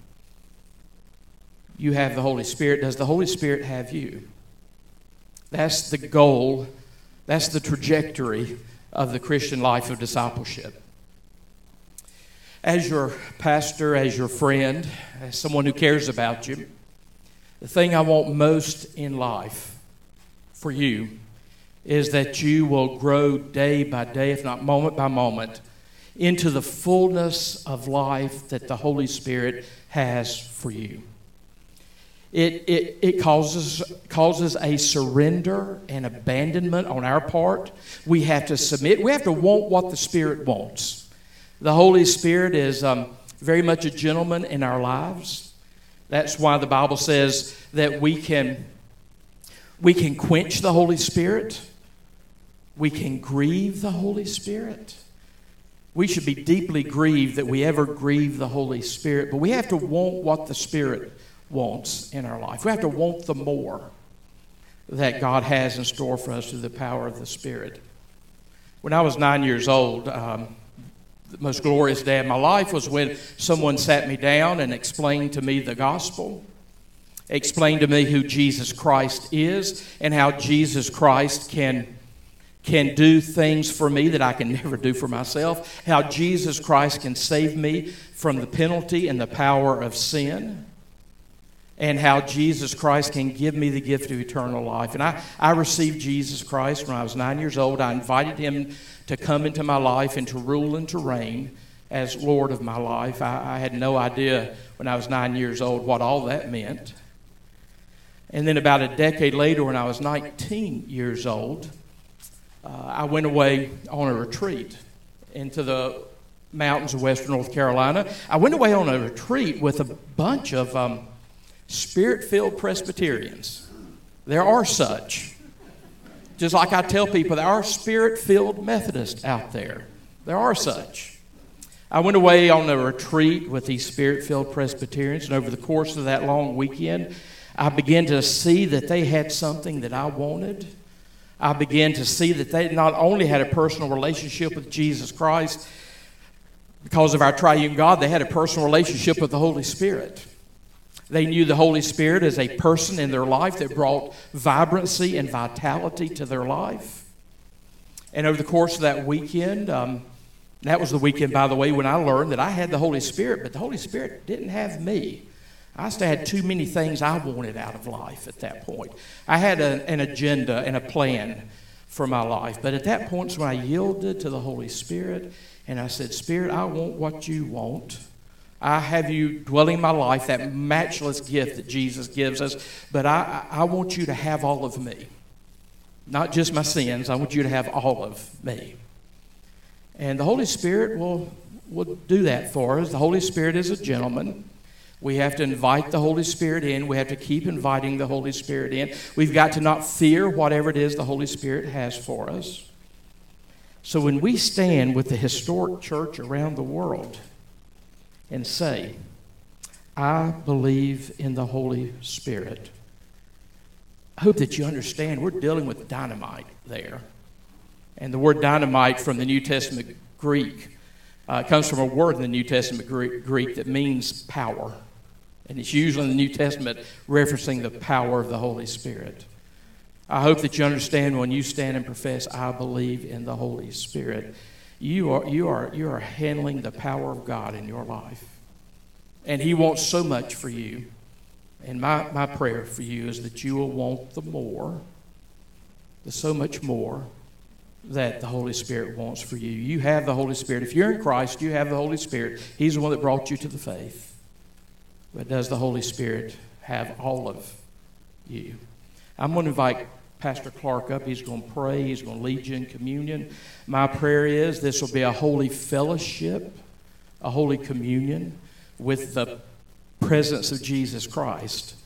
You 1.77 1.92
have 1.92 2.14
the 2.14 2.22
Holy 2.22 2.44
Spirit. 2.44 2.81
Does 2.81 2.96
the 2.96 3.07
Holy 3.07 3.27
Spirit 3.27 3.64
have 3.64 3.92
you? 3.92 4.29
That's 5.51 5.90
the 5.90 5.99
goal, 5.99 6.68
that's 7.27 7.49
the 7.49 7.61
trajectory 7.61 8.59
of 8.92 9.12
the 9.12 9.18
Christian 9.18 9.61
life 9.61 9.90
of 9.90 9.99
discipleship. 9.99 10.83
As 12.62 12.88
your 12.88 13.12
pastor, 13.38 13.94
as 13.94 14.16
your 14.16 14.29
friend, 14.29 14.87
as 15.20 15.38
someone 15.38 15.66
who 15.66 15.72
cares 15.72 16.09
about 16.09 16.49
you, 16.49 16.68
the 17.61 17.68
thing 17.68 17.94
I 17.94 18.01
want 18.01 18.35
most 18.35 18.94
in 18.94 19.18
life 19.18 19.77
for 20.53 20.70
you 20.70 21.11
is 21.87 22.11
that 22.11 22.42
you 22.42 22.66
will 22.66 22.99
grow 22.99 23.38
day 23.38 23.85
by 23.85 24.05
day, 24.05 24.33
if 24.33 24.44
not 24.44 24.62
moment 24.62 24.96
by 24.96 25.09
moment, 25.09 25.61
into 26.16 26.51
the 26.51 26.62
fullness 26.62 27.64
of 27.64 27.88
life 27.88 28.49
that 28.49 28.68
the 28.68 28.77
Holy 28.77 29.07
Spirit 29.07 29.64
has 29.88 30.38
for 30.38 30.70
you. 30.70 31.03
It, 32.33 32.64
it, 32.68 32.99
it 33.03 33.22
causes, 33.22 33.83
causes 34.09 34.57
a 34.61 34.77
surrender 34.77 35.81
and 35.88 36.05
abandonment 36.05 36.88
on 36.88 37.05
our 37.05 37.20
part. 37.20 37.70
We 38.05 38.25
have 38.25 38.46
to 38.46 38.57
submit. 38.57 39.03
We 39.03 39.12
have 39.12 39.22
to 39.22 39.33
want 39.33 39.70
what 39.70 39.90
the 39.90 39.96
Spirit 39.96 40.44
wants. 40.44 41.09
The 41.61 41.72
Holy 41.72 42.05
Spirit 42.05 42.55
is 42.55 42.83
um, 42.83 43.16
very 43.38 43.62
much 43.62 43.85
a 43.85 43.90
gentleman 43.90 44.44
in 44.44 44.62
our 44.62 44.81
lives. 44.81 45.53
That's 46.09 46.38
why 46.38 46.59
the 46.59 46.66
Bible 46.66 46.96
says 46.96 47.57
that 47.72 48.01
we 48.01 48.20
can 48.20 48.66
we 49.81 49.92
can 49.92 50.14
quench 50.14 50.61
the 50.61 50.72
Holy 50.72 50.96
Spirit. 50.96 51.61
We 52.77 52.91
can 52.91 53.21
grieve 53.21 53.81
the 53.81 53.91
Holy 53.91 54.25
Spirit. 54.25 54.97
We 55.95 56.07
should 56.07 56.27
be 56.27 56.35
deeply 56.35 56.83
grieved 56.83 57.37
that 57.37 57.47
we 57.47 57.65
ever 57.65 57.87
grieve 57.87 58.39
the 58.39 58.49
Holy 58.49 58.83
Spirit, 58.83 59.31
but 59.31 59.39
we 59.39 59.51
have 59.51 59.69
to 59.69 59.77
want 59.77 60.17
what 60.17 60.47
the 60.47 60.55
Spirit 60.55 61.12
wants 61.49 62.12
in 62.12 62.27
our 62.27 62.39
life. 62.39 62.65
We 62.65 62.71
have 62.71 62.81
to 62.81 62.89
want 62.89 63.25
the 63.27 63.35
more 63.35 63.91
that 64.91 65.21
God 65.21 65.43
has 65.43 65.79
in 65.79 65.85
store 65.85 66.19
for 66.19 66.33
us 66.33 66.51
through 66.51 66.61
the 66.61 66.71
power 66.71 67.07
of 67.07 67.19
the 67.19 67.27
Spirit. 67.27 67.81
When 68.83 68.93
I 68.93 69.01
was 69.01 69.17
nine 69.17 69.43
years 69.43 69.69
old, 69.69 70.09
um, 70.09 70.55
the 71.31 71.39
most 71.39 71.62
glorious 71.62 72.03
day 72.03 72.19
of 72.19 72.27
my 72.27 72.37
life 72.37 72.73
was 72.73 72.89
when 72.89 73.17
someone 73.37 73.79
sat 73.79 74.07
me 74.07 74.17
down 74.17 74.61
and 74.61 74.73
explained 74.73 75.33
to 75.33 75.43
me 75.43 75.61
the 75.61 75.75
gospel 75.75 76.45
explained 77.29 77.81
to 77.81 77.87
me 77.87 78.05
who 78.05 78.23
Jesus 78.23 78.73
Christ 78.73 79.33
is 79.33 79.87
and 80.01 80.15
how 80.15 80.31
Jesus 80.31 80.91
Christ 80.91 81.51
can 81.51 81.96
can 82.67 82.97
do 82.97 83.21
things 83.21 83.71
for 83.71 83.89
me 83.89 84.09
that 84.09 84.21
I 84.21 84.33
can 84.33 84.53
never 84.53 84.77
do 84.77 84.93
for 84.93 85.09
myself, 85.09 85.85
how 85.87 86.03
Jesus 86.03 86.61
Christ 86.61 87.01
can 87.01 87.15
save 87.15 87.57
me 87.57 87.87
from 87.87 88.37
the 88.37 88.47
penalty 88.47 89.09
and 89.09 89.21
the 89.21 89.27
power 89.27 89.81
of 89.81 89.95
sin, 89.95 90.67
and 91.79 91.99
how 91.99 92.21
Jesus 92.21 92.75
Christ 92.75 93.13
can 93.13 93.33
give 93.33 93.55
me 93.55 93.69
the 93.71 93.81
gift 93.81 94.11
of 94.11 94.21
eternal 94.21 94.65
life. 94.65 94.95
And 94.95 95.03
I, 95.03 95.23
I 95.39 95.53
received 95.53 96.01
Jesus 96.01 96.43
Christ 96.43 96.89
when 96.89 96.97
I 96.97 97.03
was 97.03 97.15
nine 97.15 97.39
years 97.39 97.57
old. 97.57 97.81
I 97.81 97.93
invited 97.93 98.39
him 98.39 98.75
to 99.07 99.17
come 99.17 99.47
into 99.47 99.63
my 99.63 99.77
life 99.77 100.17
and 100.17 100.27
to 100.29 100.39
rule 100.39 100.77
and 100.77 100.89
to 100.89 100.99
reign 100.99 101.57
as 101.91 102.17
Lord 102.17 102.51
of 102.51 102.63
my 102.63 102.79
life. 102.79 103.23
I, 103.23 103.57
I 103.57 103.59
had 103.59 103.75
no 103.75 103.97
idea 103.97 104.57
when 104.77 104.89
I 104.89 104.97
was 104.97 105.09
nine 105.09 105.37
years 105.37 105.61
old 105.61 105.87
what 105.87 106.01
all 106.01 106.25
that 106.25 106.51
meant. 106.51 106.95
And 108.31 108.49
then 108.49 108.57
about 108.57 108.83
a 108.83 108.89
decade 108.97 109.35
later, 109.35 109.63
when 109.63 109.77
I 109.77 109.85
was 109.85 110.01
19 110.01 110.87
years 110.89 111.27
old, 111.27 111.71
uh, 112.67 112.87
I 112.87 113.05
went 113.05 113.27
away 113.27 113.71
on 113.91 114.09
a 114.09 114.15
retreat 114.15 114.77
into 115.35 115.63
the 115.63 116.03
mountains 116.53 116.95
of 116.95 117.03
western 117.03 117.33
North 117.33 117.53
Carolina. 117.53 118.13
I 118.29 118.39
went 118.39 118.55
away 118.55 118.73
on 118.73 118.89
a 118.89 118.99
retreat 118.99 119.61
with 119.61 119.79
a 119.79 119.85
bunch 119.85 120.53
of 120.53 120.75
um, 120.75 121.07
Spirit 121.69 122.25
filled 122.25 122.59
Presbyterians. 122.59 123.69
There 124.27 124.43
are 124.43 124.65
such. 124.65 125.37
Just 126.39 126.55
like 126.55 126.73
I 126.73 126.83
tell 126.83 127.07
people, 127.07 127.37
there 127.37 127.47
are 127.47 127.63
spirit 127.63 128.19
filled 128.19 128.65
Methodists 128.65 129.25
out 129.25 129.53
there. 129.53 129.87
There 130.25 130.37
are 130.37 130.55
such. 130.55 131.19
I 131.91 132.01
went 132.01 132.17
away 132.17 132.51
on 132.51 132.69
a 132.69 132.77
retreat 132.77 133.49
with 133.49 133.67
these 133.67 133.87
spirit 133.87 134.25
filled 134.25 134.53
Presbyterians, 134.53 135.27
and 135.27 135.35
over 135.35 135.51
the 135.51 135.57
course 135.57 135.97
of 135.97 136.05
that 136.07 136.25
long 136.25 136.57
weekend, 136.57 137.15
I 137.55 137.69
began 137.69 138.07
to 138.07 138.21
see 138.23 138.65
that 138.67 138.89
they 138.89 139.05
had 139.05 139.31
something 139.31 139.81
that 139.81 139.93
I 139.93 140.07
wanted. 140.07 140.67
I 141.38 141.53
began 141.53 141.92
to 141.94 142.05
see 142.05 142.33
that 142.33 142.51
they 142.51 142.75
not 142.75 142.94
only 142.94 143.27
had 143.27 143.40
a 143.40 143.46
personal 143.46 143.88
relationship 143.90 144.55
with 144.55 144.70
Jesus 144.70 145.12
Christ 145.12 145.68
because 146.83 147.14
of 147.14 147.20
our 147.20 147.33
triune 147.33 147.75
God, 147.75 148.01
they 148.01 148.09
had 148.09 148.22
a 148.22 148.27
personal 148.27 148.64
relationship 148.64 149.20
with 149.20 149.31
the 149.31 149.38
Holy 149.38 149.62
Spirit. 149.62 150.25
They 151.11 151.27
knew 151.27 151.44
the 151.44 151.57
Holy 151.57 151.83
Spirit 151.83 152.22
as 152.22 152.38
a 152.38 152.57
person 152.57 152.99
in 152.99 153.11
their 153.11 153.27
life 153.27 153.59
that 153.59 153.75
brought 153.75 154.14
vibrancy 154.33 155.18
and 155.18 155.31
vitality 155.31 156.09
to 156.09 156.27
their 156.27 156.44
life. 156.44 157.05
And 158.12 158.27
over 158.27 158.37
the 158.37 158.44
course 158.44 158.77
of 158.77 158.81
that 158.81 159.07
weekend, 159.07 159.68
um, 159.68 160.03
that 160.62 160.81
was 160.81 160.90
the 160.90 160.99
weekend, 160.99 161.33
by 161.33 161.46
the 161.46 161.55
way, 161.55 161.70
when 161.70 161.87
I 161.87 161.94
learned 161.94 162.33
that 162.33 162.40
I 162.40 162.51
had 162.51 162.70
the 162.70 162.79
Holy 162.79 163.01
Spirit, 163.01 163.42
but 163.42 163.53
the 163.53 163.59
Holy 163.59 163.77
Spirit 163.77 164.27
didn't 164.27 164.49
have 164.49 164.81
me. 164.81 165.22
I 165.77 165.91
still 165.91 166.09
had 166.09 166.25
too 166.25 166.43
many 166.43 166.65
things 166.65 167.03
I 167.03 167.19
wanted 167.19 167.57
out 167.57 167.75
of 167.75 167.87
life 167.87 168.27
at 168.27 168.41
that 168.41 168.65
point. 168.65 168.93
I 169.29 169.37
had 169.37 169.61
a, 169.61 169.89
an 169.89 170.01
agenda 170.01 170.59
and 170.61 170.75
a 170.75 170.81
plan 170.81 171.49
for 171.87 172.07
my 172.07 172.23
life. 172.23 172.59
But 172.62 172.75
at 172.75 172.85
that 172.85 173.09
point, 173.09 173.37
when 173.37 173.49
I 173.49 173.53
yielded 173.53 174.21
to 174.21 174.31
the 174.31 174.41
Holy 174.41 174.69
Spirit 174.69 175.33
and 175.69 175.79
I 175.79 175.89
said, 175.89 176.15
Spirit, 176.15 176.51
I 176.51 176.65
want 176.65 176.95
what 176.95 177.29
you 177.29 177.45
want. 177.45 177.99
I 178.61 178.81
have 178.81 179.11
you 179.11 179.39
dwelling 179.39 179.75
in 179.75 179.81
my 179.83 179.91
life, 179.91 180.29
that 180.29 180.55
matchless 180.55 181.21
gift 181.21 181.57
that 181.57 181.69
Jesus 181.69 182.09
gives 182.09 182.41
us, 182.41 182.57
but 182.91 183.05
I, 183.05 183.45
I 183.51 183.65
want 183.65 183.99
you 183.99 184.07
to 184.07 184.15
have 184.15 184.45
all 184.45 184.65
of 184.65 184.83
me. 184.83 185.09
Not 186.07 186.33
just 186.33 186.55
my 186.55 186.62
sins, 186.62 187.11
I 187.11 187.17
want 187.17 187.35
you 187.35 187.43
to 187.43 187.49
have 187.49 187.69
all 187.69 188.03
of 188.03 188.45
me. 188.45 188.77
And 189.99 190.19
the 190.19 190.25
Holy 190.25 190.47
Spirit 190.47 190.99
will, 190.99 191.33
will 191.69 191.97
do 192.09 192.23
that 192.25 192.53
for 192.53 192.79
us. 192.79 192.93
The 192.93 192.99
Holy 192.99 193.21
Spirit 193.21 193.57
is 193.57 193.71
a 193.71 193.83
gentleman. 193.83 194.45
We 195.01 195.17
have 195.17 195.37
to 195.37 195.43
invite 195.43 195.91
the 195.91 196.01
Holy 196.01 196.25
Spirit 196.25 196.65
in. 196.65 196.89
We 196.89 196.97
have 196.97 197.09
to 197.09 197.17
keep 197.17 197.47
inviting 197.47 197.99
the 197.99 198.07
Holy 198.07 198.33
Spirit 198.33 198.73
in. 198.73 198.95
We've 199.15 199.33
got 199.33 199.53
to 199.53 199.61
not 199.61 199.87
fear 199.87 200.29
whatever 200.29 200.71
it 200.71 200.77
is 200.77 200.97
the 200.97 201.05
Holy 201.05 201.27
Spirit 201.27 201.67
has 201.67 201.97
for 201.97 202.31
us. 202.31 202.69
So 203.83 204.01
when 204.01 204.21
we 204.21 204.37
stand 204.37 204.97
with 204.97 205.11
the 205.11 205.17
historic 205.17 205.81
church 205.81 206.19
around 206.19 206.57
the 206.57 206.63
world 206.63 207.19
and 208.31 208.47
say, 208.47 208.97
I 209.97 210.31
believe 210.31 211.15
in 211.19 211.35
the 211.35 211.47
Holy 211.47 211.93
Spirit, 212.01 212.71
I 214.19 214.25
hope 214.25 214.37
that 214.37 214.59
you 214.59 214.65
understand 214.65 215.23
we're 215.23 215.31
dealing 215.31 215.67
with 215.67 215.89
dynamite 215.89 216.47
there. 216.67 217.03
And 217.99 218.13
the 218.13 218.19
word 218.19 218.41
dynamite 218.41 219.01
from 219.01 219.19
the 219.19 219.25
New 219.25 219.41
Testament 219.41 219.97
Greek 220.19 220.77
uh, 221.29 221.43
comes 221.43 221.69
from 221.69 221.79
a 221.79 221.85
word 221.85 222.17
in 222.17 222.23
the 222.23 222.29
New 222.29 222.45
Testament 222.45 222.89
Greek 222.89 223.55
that 223.57 223.67
means 223.67 224.23
power. 224.25 224.75
And 225.49 225.59
it's 225.59 225.73
usually 225.73 226.05
in 226.05 226.11
the 226.11 226.17
New 226.17 226.29
Testament 226.29 226.81
referencing 227.09 227.63
the 227.63 227.71
power 227.71 228.21
of 228.21 228.29
the 228.29 228.39
Holy 228.39 228.67
Spirit. 228.67 229.25
I 230.09 230.23
hope 230.23 230.43
that 230.43 230.59
you 230.59 230.65
understand 230.65 231.19
when 231.19 231.31
you 231.31 231.43
stand 231.43 231.77
and 231.77 231.85
profess, 231.85 232.29
I 232.29 232.53
believe 232.53 233.05
in 233.05 233.25
the 233.25 233.37
Holy 233.37 233.71
Spirit, 233.71 234.35
you 234.79 235.11
are, 235.13 235.27
you 235.27 235.49
are, 235.49 235.71
you 235.73 235.91
are 235.91 235.99
handling 235.99 236.63
the 236.63 236.71
power 236.71 237.11
of 237.11 237.25
God 237.25 237.55
in 237.55 237.67
your 237.67 237.85
life. 237.85 238.25
And 239.25 239.43
He 239.43 239.55
wants 239.55 239.83
so 239.83 240.05
much 240.05 240.35
for 240.35 240.49
you. 240.49 240.87
And 241.65 241.81
my, 241.81 242.11
my 242.13 242.27
prayer 242.27 242.65
for 242.65 242.83
you 242.83 243.09
is 243.09 243.23
that 243.23 243.43
you 243.43 243.57
will 243.57 243.71
want 243.71 244.11
the 244.11 244.23
more, 244.23 244.81
the 246.05 246.13
so 246.13 246.33
much 246.33 246.63
more 246.63 247.05
that 247.83 248.21
the 248.21 248.27
Holy 248.27 248.53
Spirit 248.53 248.97
wants 248.97 249.21
for 249.21 249.37
you. 249.37 249.51
You 249.51 249.81
have 249.81 250.07
the 250.07 250.15
Holy 250.15 250.35
Spirit. 250.35 250.63
If 250.63 250.75
you're 250.75 250.93
in 250.93 251.03
Christ, 251.03 251.41
you 251.41 251.53
have 251.53 251.71
the 251.71 251.77
Holy 251.77 251.97
Spirit. 251.97 252.41
He's 252.59 252.75
the 252.75 252.81
one 252.81 252.91
that 252.93 253.01
brought 253.01 253.31
you 253.31 253.37
to 253.39 253.49
the 253.49 253.59
faith. 253.59 254.16
But 255.17 255.29
does 255.29 255.49
the 255.49 255.57
Holy 255.57 255.81
Spirit 255.81 256.37
have 256.61 257.01
all 257.01 257.27
of 257.27 257.51
you? 258.29 258.57
I'm 259.19 259.33
going 259.33 259.47
to 259.47 259.49
invite 259.49 259.87
Pastor 260.19 260.51
Clark 260.51 260.91
up. 260.91 261.07
He's 261.07 261.23
going 261.23 261.43
to 261.43 261.49
pray, 261.53 261.83
he's 261.85 262.03
going 262.03 262.19
to 262.19 262.23
lead 262.23 262.47
you 262.47 262.55
in 262.55 262.67
communion. 262.67 263.31
My 263.67 263.87
prayer 263.87 264.27
is 264.27 264.61
this 264.61 264.83
will 264.83 264.93
be 264.93 265.03
a 265.03 265.13
holy 265.13 265.49
fellowship, 265.49 266.55
a 267.23 267.31
holy 267.31 267.57
communion 267.57 268.39
with 268.79 269.15
the 269.15 269.41
presence 270.01 270.53
of 270.53 270.63
Jesus 270.63 271.07
Christ, 271.07 271.77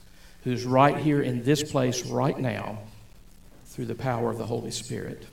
who's 0.42 0.64
right 0.64 0.96
here 0.96 1.22
in 1.22 1.44
this 1.44 1.62
place 1.62 2.04
right 2.04 2.36
now 2.36 2.80
through 3.66 3.86
the 3.86 3.94
power 3.94 4.32
of 4.32 4.38
the 4.38 4.46
Holy 4.46 4.72
Spirit. 4.72 5.24